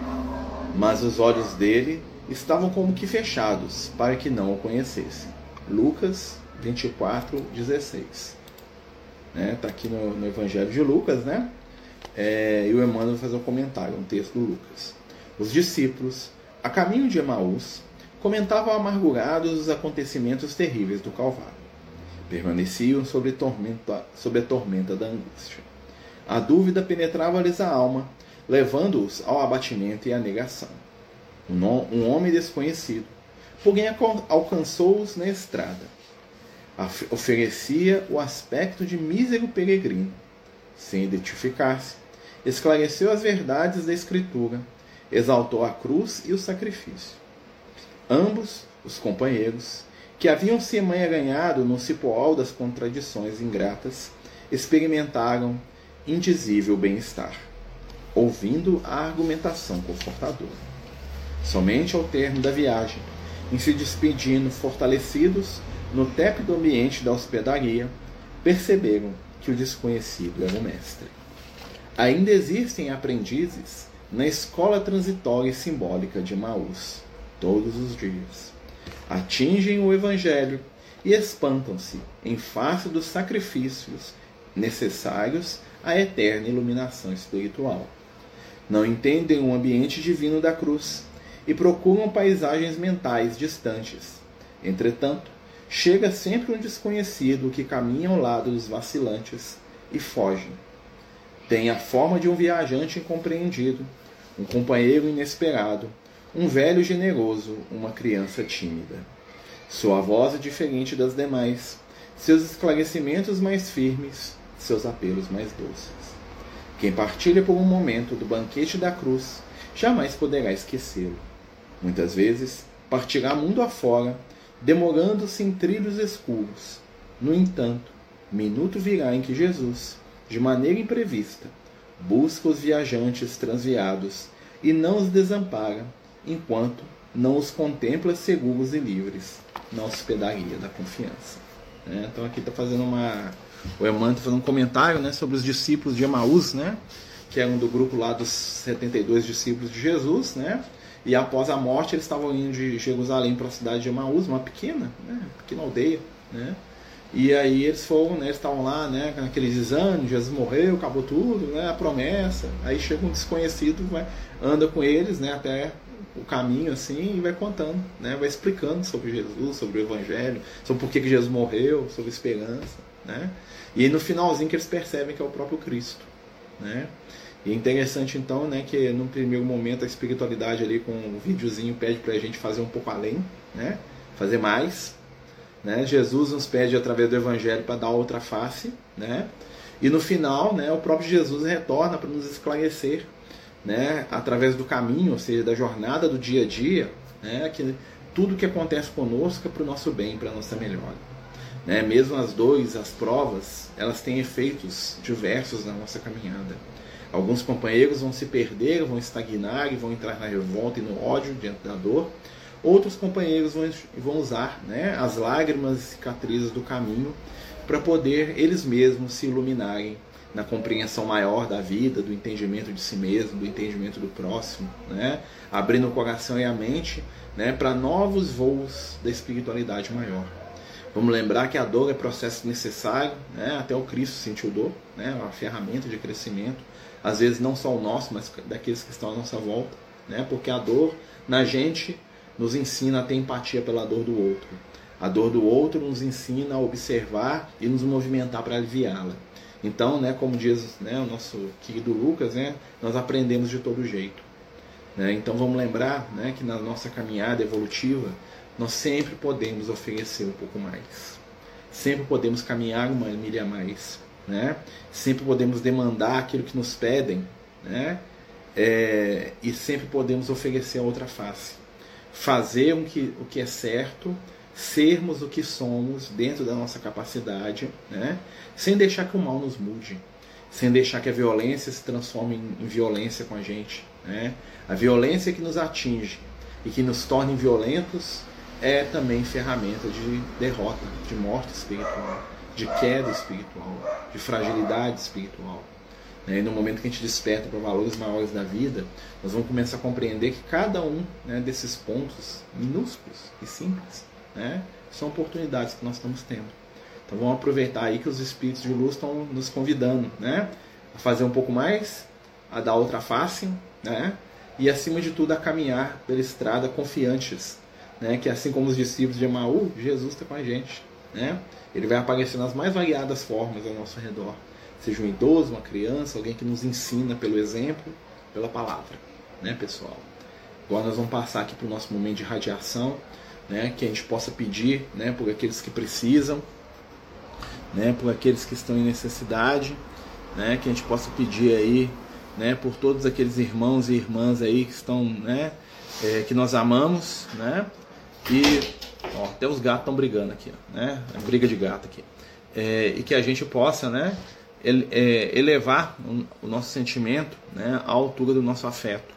mas 0.75 1.03
os 1.03 1.19
olhos 1.19 1.53
dele 1.53 2.01
estavam 2.27 2.71
como 2.71 2.93
que 2.93 3.05
fechados 3.05 3.91
para 3.95 4.15
que 4.15 4.27
não 4.27 4.55
o 4.55 4.57
conhecessem. 4.57 5.29
Lucas 5.69 6.39
24, 6.63 7.39
16. 7.53 8.41
Né? 9.33 9.57
Tá 9.61 9.67
aqui 9.67 9.87
no, 9.87 10.15
no 10.15 10.27
Evangelho 10.27 10.71
de 10.71 10.81
Lucas, 10.81 11.23
né? 11.23 11.49
É, 12.15 12.67
e 12.69 12.73
o 12.73 12.83
Emmanuel 12.83 13.17
fazer 13.17 13.35
um 13.35 13.43
comentário, 13.43 13.97
um 13.97 14.03
texto 14.03 14.33
do 14.33 14.51
Lucas. 14.51 14.93
Os 15.39 15.51
discípulos, 15.51 16.29
a 16.63 16.69
caminho 16.69 17.09
de 17.09 17.17
Emaús, 17.17 17.81
comentavam 18.21 18.73
amargurados 18.73 19.51
os 19.51 19.69
acontecimentos 19.69 20.53
terríveis 20.53 21.01
do 21.01 21.11
Calvário. 21.11 21.63
Permaneciam 22.29 23.03
sob, 23.03 23.31
tormenta, 23.31 24.05
a 24.15 24.41
tormenta 24.41 24.95
da 24.95 25.07
angústia. 25.07 25.63
A 26.27 26.39
dúvida 26.39 26.81
penetrava-lhes 26.81 27.59
a 27.59 27.67
alma, 27.67 28.07
levando-os 28.47 29.23
ao 29.25 29.41
abatimento 29.41 30.07
e 30.07 30.13
à 30.13 30.19
negação 30.19 30.69
um 31.49 32.09
homem 32.09 32.31
desconhecido, 32.31 33.05
porém 33.63 33.85
alcançou-os 34.29 35.15
na 35.15 35.27
estrada. 35.27 35.93
Oferecia 37.11 38.05
o 38.09 38.19
aspecto 38.19 38.85
de 38.85 38.97
mísero 38.97 39.47
peregrino, 39.47 40.11
sem 40.75 41.03
identificar-se, 41.03 41.95
esclareceu 42.43 43.11
as 43.11 43.21
verdades 43.21 43.85
da 43.85 43.93
Escritura, 43.93 44.59
exaltou 45.11 45.63
a 45.63 45.69
cruz 45.69 46.23
e 46.25 46.33
o 46.33 46.37
sacrifício. 46.37 47.15
Ambos, 48.09 48.63
os 48.83 48.97
companheiros, 48.97 49.83
que 50.17 50.27
haviam 50.27 50.59
se 50.59 50.77
emaranhado 50.77 51.63
no 51.63 51.79
cipoal 51.79 52.35
das 52.35 52.49
contradições 52.49 53.39
ingratas, 53.39 54.09
experimentaram 54.51 55.59
indizível 56.07 56.75
bem-estar, 56.75 57.33
ouvindo 58.15 58.81
a 58.83 58.95
argumentação 58.95 59.79
confortadora. 59.81 60.73
Somente 61.43 61.95
ao 61.95 62.03
termo 62.05 62.39
da 62.39 62.51
viagem, 62.51 62.99
em 63.51 63.59
se 63.59 63.73
despedindo 63.73 64.49
fortalecidos 64.49 65.59
no 65.93 66.05
tépido 66.05 66.55
ambiente 66.55 67.03
da 67.03 67.11
hospedaria, 67.11 67.87
perceberam 68.43 69.13
que 69.41 69.51
o 69.51 69.55
desconhecido 69.55 70.43
era 70.43 70.57
o 70.57 70.63
mestre. 70.63 71.07
Ainda 71.97 72.31
existem 72.31 72.89
aprendizes 72.89 73.87
na 74.11 74.25
escola 74.25 74.79
transitória 74.79 75.49
e 75.49 75.53
simbólica 75.53 76.21
de 76.21 76.35
Maús, 76.35 77.01
todos 77.39 77.75
os 77.75 77.95
dias. 77.95 78.51
Atingem 79.09 79.79
o 79.79 79.93
Evangelho 79.93 80.59
e 81.05 81.13
espantam-se 81.13 81.99
em 82.23 82.37
face 82.37 82.89
dos 82.89 83.05
sacrifícios 83.05 84.13
necessários 84.55 85.59
à 85.83 85.99
eterna 85.99 86.47
iluminação 86.47 87.11
espiritual. 87.11 87.87
Não 88.69 88.85
entendem 88.85 89.39
o 89.39 89.53
ambiente 89.53 90.01
divino 90.01 90.39
da 90.39 90.53
cruz 90.53 91.03
e 91.45 91.53
procuram 91.53 92.09
paisagens 92.09 92.77
mentais 92.77 93.37
distantes. 93.37 94.21
Entretanto, 94.63 95.32
chega 95.73 96.11
sempre 96.11 96.53
um 96.53 96.59
desconhecido 96.59 97.49
que 97.49 97.63
caminha 97.63 98.07
ao 98.07 98.21
lado 98.21 98.51
dos 98.51 98.67
vacilantes 98.67 99.57
e 99.91 99.97
foge. 99.97 100.51
Tem 101.49 101.71
a 101.71 101.75
forma 101.75 102.19
de 102.19 102.29
um 102.29 102.35
viajante 102.35 102.99
incompreendido, 102.99 103.83
um 104.37 104.45
companheiro 104.45 105.09
inesperado, 105.09 105.89
um 106.35 106.47
velho 106.47 106.83
generoso, 106.83 107.57
uma 107.71 107.89
criança 107.89 108.43
tímida. 108.43 108.99
Sua 109.67 109.99
voz 109.99 110.35
é 110.35 110.37
diferente 110.37 110.95
das 110.95 111.15
demais, 111.15 111.79
seus 112.15 112.43
esclarecimentos 112.43 113.39
mais 113.39 113.71
firmes, 113.71 114.33
seus 114.59 114.85
apelos 114.85 115.27
mais 115.31 115.51
doces. 115.53 116.13
Quem 116.79 116.91
partilha 116.91 117.41
por 117.41 117.53
um 117.53 117.65
momento 117.65 118.13
do 118.13 118.25
banquete 118.25 118.77
da 118.77 118.91
cruz 118.91 119.41
jamais 119.75 120.13
poderá 120.13 120.53
esquecê-lo. 120.53 121.17
Muitas 121.81 122.13
vezes 122.13 122.63
partirá 122.91 123.33
mundo 123.33 123.59
afora 123.59 124.15
demorando-se 124.63 125.43
em 125.43 125.51
trilhos 125.51 125.97
escuros. 125.97 126.79
No 127.21 127.33
entanto, 127.33 127.91
minuto 128.31 128.79
virá 128.79 129.13
em 129.15 129.21
que 129.21 129.35
Jesus, 129.35 129.97
de 130.29 130.39
maneira 130.39 130.79
imprevista, 130.79 131.47
busca 131.99 132.49
os 132.49 132.59
viajantes 132.59 133.37
transviados 133.37 134.27
e 134.61 134.73
não 134.73 134.97
os 134.97 135.09
desampara, 135.09 135.85
enquanto 136.25 136.83
não 137.13 137.37
os 137.37 137.51
contempla 137.51 138.15
seguros 138.15 138.73
e 138.73 138.79
livres 138.79 139.37
na 139.71 139.83
hospedaria 139.83 140.57
da 140.57 140.69
confiança. 140.69 141.37
É, 141.87 142.07
então 142.11 142.25
aqui 142.25 142.39
está 142.39 142.51
fazendo 142.51 142.83
uma. 142.83 143.31
O 143.79 143.85
Emmanuel 143.85 144.11
está 144.11 144.23
fazendo 144.23 144.39
um 144.39 144.45
comentário 144.45 144.99
né, 144.99 145.11
sobre 145.11 145.35
os 145.35 145.43
discípulos 145.43 145.95
de 145.95 146.03
Emaús, 146.03 146.53
né, 146.53 146.77
que 147.29 147.39
eram 147.39 147.57
do 147.57 147.67
grupo 147.67 147.95
lá 147.95 148.13
dos 148.13 148.29
72 148.29 149.25
discípulos 149.25 149.71
de 149.71 149.79
Jesus, 149.79 150.35
né, 150.35 150.63
e 151.05 151.15
após 151.15 151.49
a 151.49 151.57
morte, 151.57 151.95
eles 151.95 152.05
estavam 152.05 152.33
indo 152.33 152.53
de 152.53 152.77
Jerusalém 152.77 153.35
para 153.35 153.47
a 153.47 153.51
cidade 153.51 153.81
de 153.81 153.89
Emaús, 153.89 154.27
uma 154.27 154.39
pequena, 154.39 154.89
né, 155.07 155.21
pequena 155.39 155.63
aldeia, 155.63 155.99
né? 156.31 156.55
E 157.13 157.31
aí 157.31 157.65
eles 157.65 157.85
foram, 157.85 158.17
né, 158.17 158.31
estavam 158.31 158.63
lá, 158.63 158.87
né, 158.87 159.13
naqueles 159.15 159.53
desânimo, 159.53 160.07
Jesus 160.07 160.35
morreu, 160.35 160.75
acabou 160.75 161.03
tudo, 161.03 161.53
né, 161.53 161.69
a 161.69 161.73
promessa. 161.73 162.47
Aí 162.63 162.79
chega 162.79 163.05
um 163.05 163.11
desconhecido, 163.11 163.87
vai, 163.91 164.07
anda 164.41 164.67
com 164.67 164.83
eles, 164.83 165.19
né, 165.19 165.31
até 165.33 165.71
o 166.15 166.23
caminho 166.23 166.71
assim 166.71 167.17
e 167.17 167.19
vai 167.19 167.33
contando, 167.33 167.79
né, 167.99 168.15
vai 168.15 168.27
explicando 168.27 168.83
sobre 168.83 169.11
Jesus, 169.11 169.57
sobre 169.57 169.81
o 169.81 169.83
evangelho, 169.83 170.41
sobre 170.63 170.79
por 170.79 170.91
que, 170.91 171.01
que 171.01 171.09
Jesus 171.09 171.29
morreu, 171.29 171.87
sobre 171.89 172.09
esperança, 172.09 172.77
né? 173.05 173.29
E 173.75 173.83
aí 173.83 173.89
no 173.89 173.99
finalzinho 173.99 174.49
que 174.49 174.55
eles 174.55 174.67
percebem 174.67 175.15
que 175.15 175.21
é 175.21 175.25
o 175.25 175.29
próprio 175.29 175.57
Cristo, 175.57 176.03
né? 176.59 176.87
E 177.45 177.51
é 177.51 177.55
interessante 177.55 178.17
então, 178.17 178.47
né, 178.47 178.63
que 178.65 178.89
no 178.89 179.07
primeiro 179.07 179.43
momento 179.43 179.83
a 179.83 179.87
espiritualidade 179.87 180.63
ali 180.63 180.79
com 180.79 180.91
o 180.91 180.95
um 180.95 181.19
videozinho 181.19 181.73
pede 181.75 181.99
para 181.99 182.13
a 182.13 182.19
gente 182.19 182.37
fazer 182.37 182.61
um 182.61 182.67
pouco 182.67 182.89
além, 182.89 183.23
né, 183.53 183.77
fazer 184.17 184.37
mais, 184.37 184.95
né? 185.63 185.85
Jesus 185.85 186.31
nos 186.31 186.45
pede 186.45 186.75
através 186.75 187.09
do 187.09 187.15
evangelho 187.15 187.63
para 187.63 187.75
dar 187.75 187.89
outra 187.89 188.19
face, 188.19 188.73
né? 188.97 189.27
E 189.81 189.89
no 189.89 189.99
final, 189.99 190.53
né, 190.53 190.71
o 190.71 190.77
próprio 190.77 191.09
Jesus 191.09 191.45
retorna 191.45 191.97
para 191.97 192.09
nos 192.09 192.29
esclarecer, 192.29 193.05
né, 193.65 194.05
através 194.11 194.55
do 194.55 194.65
caminho, 194.65 195.13
ou 195.13 195.19
seja, 195.19 195.43
da 195.43 195.55
jornada 195.55 196.07
do 196.07 196.17
dia 196.17 196.43
a 196.43 196.45
dia, 196.45 196.91
né, 197.21 197.49
que 197.49 197.73
tudo 198.13 198.35
que 198.35 198.45
acontece 198.45 198.89
conosco 198.91 199.47
é 199.47 199.51
para 199.51 199.63
o 199.63 199.65
nosso 199.65 199.91
bem, 199.91 200.17
para 200.17 200.29
a 200.29 200.33
nossa 200.33 200.55
melhora. 200.55 200.95
Né? 201.65 201.81
Mesmo 201.81 202.15
as 202.15 202.33
dores, 202.33 202.75
as 202.75 202.89
provas, 202.89 203.69
elas 203.77 204.01
têm 204.01 204.19
efeitos 204.19 204.97
diversos 205.01 205.65
na 205.65 205.73
nossa 205.73 205.99
caminhada. 205.99 206.55
Alguns 207.13 207.43
companheiros 207.43 208.01
vão 208.01 208.11
se 208.11 208.25
perder, 208.25 208.83
vão 208.83 208.97
estagnar 208.97 209.71
e 209.71 209.75
vão 209.75 209.91
entrar 209.93 210.19
na 210.19 210.25
revolta 210.25 210.79
e 210.79 210.81
no 210.81 210.99
ódio 211.05 211.35
diante 211.35 211.59
da 211.63 211.75
dor. 211.75 212.09
Outros 212.63 212.95
companheiros 212.95 213.53
vão, 213.53 213.69
vão 213.95 214.17
usar 214.17 214.59
né, 214.67 214.97
as 214.99 215.15
lágrimas 215.15 215.77
e 215.77 215.81
cicatrizes 215.91 216.49
do 216.49 216.61
caminho 216.61 217.13
para 217.67 217.79
poder 217.79 218.33
eles 218.39 218.65
mesmos 218.65 219.13
se 219.13 219.27
iluminarem 219.27 219.95
na 220.33 220.43
compreensão 220.43 221.05
maior 221.05 221.47
da 221.47 221.61
vida, 221.61 222.01
do 222.01 222.11
entendimento 222.11 222.73
de 222.73 222.81
si 222.81 222.95
mesmo, 222.95 223.39
do 223.39 223.45
entendimento 223.45 223.99
do 223.99 224.07
próximo, 224.07 224.67
né? 224.89 225.19
abrindo 225.51 225.87
o 225.87 225.91
coração 225.91 226.39
e 226.39 226.43
a 226.43 226.51
mente 226.51 227.03
né, 227.37 227.51
para 227.51 227.75
novos 227.75 228.31
voos 228.31 228.97
da 229.03 229.11
espiritualidade 229.11 229.93
maior. 229.93 230.25
Vamos 230.93 231.11
lembrar 231.11 231.47
que 231.47 231.57
a 231.57 231.65
dor 231.65 231.89
é 231.89 231.93
processo 231.93 232.47
necessário, 232.47 233.13
né? 233.35 233.57
até 233.59 233.75
o 233.75 233.81
Cristo 233.81 234.13
sentiu 234.13 234.51
dor, 234.51 234.71
né? 234.95 235.13
uma 235.19 235.31
ferramenta 235.31 235.89
de 235.89 235.97
crescimento 235.97 236.63
às 237.03 237.19
vezes 237.19 237.39
não 237.39 237.55
só 237.55 237.75
o 237.75 237.81
nosso, 237.81 238.13
mas 238.13 238.31
daqueles 238.47 238.81
que 238.81 238.91
estão 238.91 239.11
à 239.11 239.15
nossa 239.15 239.37
volta, 239.37 239.75
né? 240.07 240.25
Porque 240.29 240.49
a 240.49 240.57
dor 240.57 240.95
na 241.27 241.43
gente 241.43 241.99
nos 242.39 242.55
ensina 242.55 243.01
a 243.01 243.03
ter 243.03 243.15
empatia 243.15 243.61
pela 243.61 243.85
dor 243.85 244.03
do 244.03 244.17
outro. 244.17 244.47
A 245.01 245.09
dor 245.09 245.29
do 245.29 245.43
outro 245.43 245.81
nos 245.81 246.01
ensina 246.01 246.55
a 246.55 246.59
observar 246.59 247.51
e 247.59 247.67
nos 247.67 247.81
movimentar 247.81 248.41
para 248.41 248.55
aliviá-la. 248.55 249.13
Então, 249.61 249.99
né, 249.99 250.13
como 250.17 250.37
diz 250.37 250.77
né, 250.79 250.97
o 250.97 251.05
nosso 251.05 251.49
querido 251.61 251.91
Lucas, 251.91 252.35
né, 252.35 252.55
nós 252.81 252.95
aprendemos 252.95 253.49
de 253.49 253.59
todo 253.59 253.85
jeito. 253.85 254.23
Né? 254.95 255.13
Então 255.13 255.35
vamos 255.35 255.57
lembrar 255.57 256.09
né, 256.15 256.33
que 256.37 256.43
na 256.43 256.57
nossa 256.57 256.89
caminhada 256.89 257.43
evolutiva 257.43 258.09
nós 258.57 258.73
sempre 258.73 259.15
podemos 259.15 259.69
oferecer 259.69 260.25
um 260.25 260.31
pouco 260.31 260.59
mais. 260.59 261.19
Sempre 261.71 262.05
podemos 262.05 262.41
caminhar 262.41 262.91
uma 262.91 263.07
milha 263.07 263.43
a 263.43 263.45
mais 263.45 263.99
né? 264.27 264.55
Sempre 264.91 265.25
podemos 265.25 265.61
demandar 265.61 266.19
aquilo 266.19 266.43
que 266.43 266.55
nos 266.55 266.73
pedem, 266.73 267.27
né? 267.63 267.99
É, 268.55 269.31
e 269.41 269.51
sempre 269.51 269.87
podemos 269.87 270.29
oferecer 270.29 270.79
a 270.79 270.81
outra 270.81 271.05
face. 271.05 271.53
Fazer 272.11 272.73
o 272.73 272.83
que, 272.83 273.13
o 273.19 273.25
que 273.25 273.41
é 273.41 273.45
certo, 273.45 274.15
sermos 274.55 275.23
o 275.23 275.27
que 275.27 275.41
somos 275.41 276.09
dentro 276.09 276.45
da 276.45 276.53
nossa 276.53 276.77
capacidade, 276.77 277.67
né? 277.89 278.19
sem 278.55 278.77
deixar 278.77 279.09
que 279.09 279.17
o 279.17 279.19
mal 279.19 279.39
nos 279.39 279.57
mude, 279.57 279.97
sem 280.51 280.71
deixar 280.71 281.01
que 281.01 281.09
a 281.09 281.11
violência 281.11 281.71
se 281.71 281.83
transforme 281.83 282.35
em, 282.35 282.63
em 282.63 282.67
violência 282.67 283.25
com 283.25 283.33
a 283.33 283.41
gente. 283.41 283.83
Né? 284.05 284.35
A 284.69 284.75
violência 284.75 285.33
que 285.33 285.41
nos 285.41 285.57
atinge 285.57 286.19
e 286.63 286.69
que 286.69 286.83
nos 286.83 287.05
torne 287.05 287.35
violentos 287.35 288.21
é 288.63 288.83
também 288.85 289.23
ferramenta 289.23 289.87
de 289.87 290.21
derrota, 290.39 290.85
de 291.07 291.13
morte 291.15 291.53
espiritual 291.53 292.33
de 292.55 292.67
queda 292.79 293.09
espiritual, 293.09 293.77
de 294.11 294.19
fragilidade 294.19 294.99
espiritual. 294.99 295.63
Né? 296.27 296.39
E 296.39 296.41
no 296.41 296.51
momento 296.51 296.81
que 296.81 296.87
a 296.87 296.91
gente 296.91 297.01
desperta 297.01 297.49
para 297.49 297.59
valores 297.59 297.97
maiores 297.97 298.31
da 298.31 298.43
vida, 298.43 298.85
nós 299.23 299.31
vamos 299.31 299.47
começar 299.47 299.77
a 299.77 299.79
compreender 299.79 300.31
que 300.31 300.43
cada 300.49 300.81
um 300.81 301.03
né, 301.25 301.39
desses 301.39 301.75
pontos 301.75 302.41
minúsculos 302.55 303.31
e 303.41 303.47
simples 303.47 304.05
né, 304.35 304.61
são 304.91 305.07
oportunidades 305.07 305.73
que 305.73 305.83
nós 305.83 305.95
estamos 305.95 306.21
tendo. 306.21 306.45
Então 307.05 307.17
vamos 307.17 307.35
aproveitar 307.35 307.85
aí 307.85 307.99
que 307.99 308.07
os 308.07 308.19
espíritos 308.19 308.61
de 308.61 308.69
luz 308.69 308.95
estão 308.95 309.25
nos 309.25 309.49
convidando 309.49 310.09
né, 310.19 310.49
a 310.95 310.99
fazer 310.99 311.23
um 311.23 311.29
pouco 311.29 311.51
mais, 311.51 312.05
a 312.51 312.61
dar 312.61 312.75
outra 312.75 313.01
face, 313.01 313.49
né, 313.83 314.13
e 314.57 314.69
acima 314.69 315.01
de 315.01 315.11
tudo 315.11 315.33
a 315.33 315.35
caminhar 315.35 316.01
pela 316.05 316.19
estrada 316.19 316.69
confiantes, 316.69 317.57
né, 318.03 318.17
que 318.17 318.29
assim 318.29 318.51
como 318.51 318.67
os 318.67 318.75
discípulos 318.75 319.17
de 319.17 319.23
Emaú, 319.23 319.71
Jesus 319.77 320.11
está 320.13 320.25
com 320.25 320.33
a 320.33 320.43
gente. 320.43 320.83
Né? 321.13 321.39
Ele 321.73 321.87
vai 321.87 321.97
aparecer 321.97 322.37
nas 322.37 322.53
mais 322.53 322.73
variadas 322.73 323.23
formas 323.23 323.65
ao 323.65 323.73
nosso 323.73 323.97
redor. 323.97 324.35
Seja 324.83 325.01
um 325.01 325.07
idoso, 325.07 325.51
uma 325.51 325.61
criança, 325.61 326.17
alguém 326.17 326.33
que 326.33 326.43
nos 326.43 326.65
ensina 326.65 327.15
pelo 327.15 327.39
exemplo, 327.39 327.93
pela 328.33 328.49
palavra, 328.49 328.97
né, 329.41 329.55
pessoal? 329.57 329.95
Agora 330.67 330.87
nós 330.87 330.97
vamos 330.97 331.09
passar 331.09 331.43
aqui 331.43 331.55
para 331.55 331.65
o 331.65 331.69
nosso 331.69 331.93
momento 331.93 332.17
de 332.17 332.23
radiação, 332.23 332.97
né, 333.47 333.73
que 333.77 333.85
a 333.85 333.87
gente 333.87 334.03
possa 334.03 334.31
pedir, 334.31 334.85
né, 334.93 335.13
por 335.17 335.29
aqueles 335.29 335.61
que 335.61 335.69
precisam, 335.69 336.43
né, 337.73 337.95
por 337.97 338.11
aqueles 338.11 338.43
que 338.43 338.53
estão 338.53 338.75
em 338.75 338.83
necessidade, 338.83 339.77
né, 340.35 340.59
que 340.61 340.67
a 340.67 340.73
gente 340.73 340.83
possa 340.83 341.09
pedir 341.11 341.55
aí, 341.55 341.89
né, 342.37 342.53
por 342.53 342.75
todos 342.75 343.05
aqueles 343.05 343.37
irmãos 343.37 343.87
e 343.87 343.93
irmãs 343.93 344.41
aí 344.41 344.65
que 344.65 344.73
estão, 344.73 345.05
né, 345.05 345.53
é, 346.03 346.25
que 346.27 346.33
nós 346.33 346.53
amamos, 346.53 347.27
né, 347.35 347.65
E 348.29 348.59
ó, 349.17 349.25
até 349.25 349.47
os 349.47 349.59
gatos 349.59 349.81
estão 349.81 349.95
brigando 349.95 350.31
aqui, 350.31 350.51
né? 350.73 351.01
É 351.13 351.19
briga 351.19 351.47
de 351.47 351.55
gato 351.55 351.85
aqui. 351.85 352.03
É, 352.55 352.93
e 352.97 353.03
que 353.03 353.13
a 353.15 353.21
gente 353.21 353.43
possa, 353.45 353.89
né? 353.89 354.17
É, 354.63 355.37
elevar 355.37 355.97
o 356.41 356.47
nosso 356.47 356.69
sentimento 356.69 357.35
né, 357.53 357.81
à 357.85 357.91
altura 357.91 358.33
do 358.33 358.41
nosso 358.41 358.65
afeto. 358.65 359.13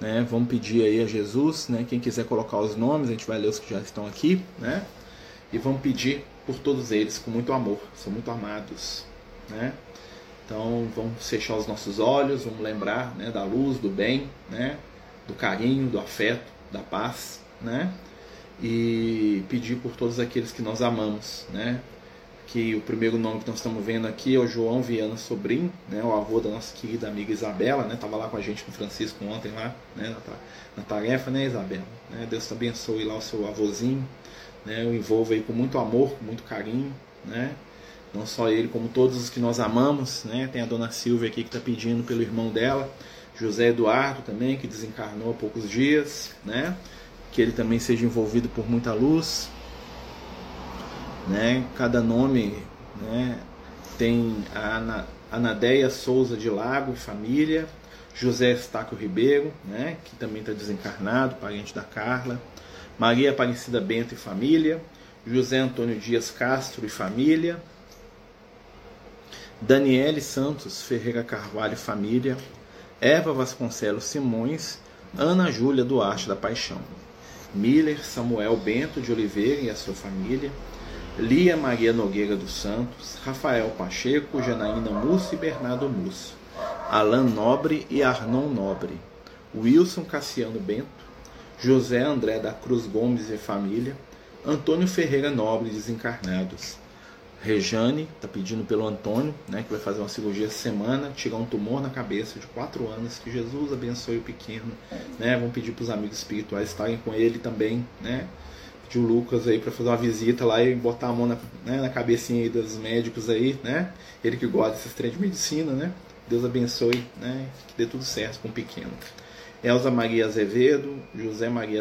Né? 0.00 0.24
Vamos 0.30 0.48
pedir 0.48 0.84
aí 0.84 1.02
a 1.02 1.06
Jesus, 1.06 1.68
né? 1.68 1.84
quem 1.88 1.98
quiser 1.98 2.24
colocar 2.24 2.58
os 2.58 2.76
nomes, 2.76 3.08
a 3.08 3.10
gente 3.10 3.26
vai 3.26 3.36
ler 3.36 3.48
os 3.48 3.58
que 3.58 3.68
já 3.74 3.80
estão 3.80 4.06
aqui, 4.06 4.40
né? 4.60 4.84
e 5.52 5.58
vamos 5.58 5.80
pedir 5.80 6.24
por 6.46 6.56
todos 6.60 6.92
eles 6.92 7.18
com 7.18 7.32
muito 7.32 7.52
amor, 7.52 7.80
são 7.96 8.12
muito 8.12 8.30
amados. 8.30 9.04
Né? 9.48 9.72
Então 10.44 10.88
vamos 10.94 11.28
fechar 11.28 11.56
os 11.56 11.66
nossos 11.66 11.98
olhos, 11.98 12.44
vamos 12.44 12.60
lembrar 12.60 13.12
né, 13.16 13.32
da 13.32 13.42
luz, 13.42 13.78
do 13.78 13.88
bem, 13.88 14.30
né, 14.48 14.76
do 15.26 15.34
carinho, 15.34 15.88
do 15.88 15.98
afeto, 15.98 16.52
da 16.70 16.78
paz, 16.78 17.40
né, 17.60 17.92
e 18.62 19.42
pedir 19.48 19.76
por 19.76 19.92
todos 19.92 20.18
aqueles 20.18 20.52
que 20.52 20.62
nós 20.62 20.82
amamos, 20.82 21.46
né, 21.52 21.80
que 22.46 22.74
o 22.74 22.80
primeiro 22.80 23.18
nome 23.18 23.40
que 23.40 23.48
nós 23.48 23.56
estamos 23.56 23.84
vendo 23.84 24.06
aqui 24.06 24.34
é 24.36 24.38
o 24.38 24.46
João 24.46 24.82
Viana 24.82 25.16
Sobrinho, 25.16 25.72
né, 25.88 26.02
o 26.02 26.12
avô 26.14 26.40
da 26.40 26.48
nossa 26.48 26.74
querida 26.74 27.08
amiga 27.08 27.32
Isabela, 27.32 27.84
né, 27.84 27.94
estava 27.94 28.16
lá 28.16 28.28
com 28.28 28.36
a 28.36 28.40
gente 28.40 28.62
com 28.64 28.70
o 28.70 28.74
Francisco 28.74 29.24
ontem 29.24 29.50
lá, 29.52 29.74
né, 29.94 30.08
na, 30.08 30.34
na 30.76 30.82
tarefa, 30.82 31.30
né, 31.30 31.44
Isabela, 31.44 31.84
né, 32.10 32.26
Deus 32.30 32.46
te 32.46 32.52
abençoe 32.52 33.04
lá 33.04 33.16
o 33.16 33.22
seu 33.22 33.46
avôzinho, 33.46 34.06
né, 34.64 34.84
o 34.84 34.94
envolva 34.94 35.34
aí 35.34 35.42
com 35.42 35.52
muito 35.52 35.78
amor, 35.78 36.10
com 36.12 36.24
muito 36.24 36.42
carinho, 36.44 36.92
né, 37.24 37.54
não 38.16 38.26
só 38.26 38.48
ele, 38.48 38.68
como 38.68 38.88
todos 38.88 39.16
os 39.16 39.30
que 39.30 39.38
nós 39.38 39.60
amamos, 39.60 40.24
né? 40.24 40.48
Tem 40.50 40.62
a 40.62 40.66
dona 40.66 40.90
Silvia 40.90 41.28
aqui 41.28 41.42
que 41.42 41.48
está 41.48 41.60
pedindo 41.60 42.02
pelo 42.02 42.22
irmão 42.22 42.48
dela, 42.48 42.90
José 43.38 43.68
Eduardo 43.68 44.22
também, 44.22 44.56
que 44.56 44.66
desencarnou 44.66 45.30
há 45.30 45.34
poucos 45.34 45.68
dias, 45.68 46.34
né? 46.44 46.74
Que 47.36 47.42
ele 47.42 47.52
também 47.52 47.78
seja 47.78 48.06
envolvido 48.06 48.48
por 48.48 48.66
muita 48.66 48.94
luz, 48.94 49.50
né? 51.28 51.66
Cada 51.76 52.00
nome, 52.00 52.56
né? 53.02 53.38
Tem 53.98 54.42
a 54.54 54.78
Ana, 54.78 55.06
Anadeia 55.30 55.90
Souza 55.90 56.34
de 56.34 56.48
Lago 56.48 56.94
e 56.94 56.96
família, 56.96 57.68
José 58.14 58.52
Estácio 58.52 58.96
Ribeiro, 58.96 59.52
né? 59.66 59.98
Que 60.02 60.16
também 60.16 60.40
está 60.40 60.54
desencarnado, 60.54 61.34
parente 61.34 61.74
da 61.74 61.82
Carla, 61.82 62.40
Maria 62.98 63.32
Aparecida 63.32 63.82
Bento 63.82 64.14
e 64.14 64.16
família, 64.16 64.82
José 65.26 65.58
Antônio 65.58 66.00
Dias 66.00 66.30
Castro 66.30 66.86
e 66.86 66.88
família, 66.88 67.62
Daniele 69.60 70.22
Santos 70.22 70.80
Ferreira 70.80 71.22
Carvalho 71.22 71.76
Família, 71.76 72.34
Eva 72.98 73.34
Vasconcelos 73.34 74.04
Simões, 74.04 74.78
Ana 75.18 75.50
Júlia 75.50 75.84
Duarte 75.84 76.26
da 76.26 76.34
Paixão, 76.34 76.80
Miller 77.56 78.04
Samuel 78.04 78.56
Bento 78.56 79.00
de 79.00 79.10
Oliveira 79.10 79.62
e 79.62 79.70
a 79.70 79.74
sua 79.74 79.94
família, 79.94 80.52
Lia 81.18 81.56
Maria 81.56 81.92
Nogueira 81.92 82.36
dos 82.36 82.52
Santos, 82.52 83.16
Rafael 83.24 83.70
Pacheco, 83.70 84.42
Janaína 84.42 84.90
Mussi 84.90 85.34
e 85.34 85.38
Bernardo 85.38 85.88
Mussi, 85.88 86.34
Alan 86.90 87.24
Nobre 87.24 87.86
e 87.88 88.02
Arnon 88.02 88.50
Nobre, 88.50 89.00
Wilson 89.54 90.04
Cassiano 90.04 90.60
Bento, 90.60 91.06
José 91.58 92.02
André 92.02 92.38
da 92.38 92.52
Cruz 92.52 92.86
Gomes 92.86 93.30
e 93.30 93.38
família, 93.38 93.96
Antônio 94.44 94.86
Ferreira 94.86 95.30
Nobre 95.30 95.70
desencarnados, 95.70 96.76
Rejane 97.42 98.08
está 98.16 98.26
pedindo 98.26 98.64
pelo 98.64 98.86
Antônio, 98.86 99.34
né, 99.48 99.62
que 99.62 99.70
vai 99.70 99.80
fazer 99.80 100.00
uma 100.00 100.08
cirurgia 100.08 100.48
semana, 100.50 101.10
tirar 101.14 101.36
um 101.36 101.44
tumor 101.44 101.80
na 101.80 101.90
cabeça 101.90 102.40
de 102.40 102.46
4 102.48 102.88
anos, 102.88 103.18
que 103.18 103.30
Jesus 103.30 103.72
abençoe 103.72 104.18
o 104.18 104.22
pequeno, 104.22 104.72
né? 105.18 105.36
Vamos 105.36 105.52
pedir 105.52 105.72
para 105.72 105.84
os 105.84 105.90
amigos 105.90 106.18
espirituais 106.18 106.68
estarem 106.70 106.96
com 106.98 107.14
ele 107.14 107.38
também, 107.38 107.86
né? 108.00 108.26
Pedir 108.84 108.98
o 108.98 109.06
Lucas 109.06 109.46
aí 109.46 109.58
para 109.58 109.70
fazer 109.70 109.88
uma 109.90 109.96
visita 109.96 110.44
lá 110.44 110.62
e 110.62 110.74
botar 110.74 111.08
a 111.08 111.12
mão 111.12 111.26
na, 111.26 111.36
né, 111.64 111.80
na 111.80 111.88
cabecinha 111.88 112.48
dos 112.50 112.76
médicos 112.76 113.30
aí, 113.30 113.58
né? 113.62 113.92
Ele 114.24 114.36
que 114.36 114.46
gosta 114.46 114.72
desses 114.72 114.94
trem 114.94 115.10
de 115.10 115.20
medicina, 115.20 115.72
né? 115.72 115.92
Deus 116.28 116.44
abençoe, 116.44 117.04
né? 117.20 117.48
Que 117.68 117.74
dê 117.76 117.86
tudo 117.86 118.02
certo 118.02 118.40
com 118.40 118.48
o 118.48 118.52
pequeno. 118.52 118.90
Elza 119.62 119.90
Maria 119.90 120.26
Azevedo, 120.26 120.96
José 121.14 121.48
Maria 121.48 121.80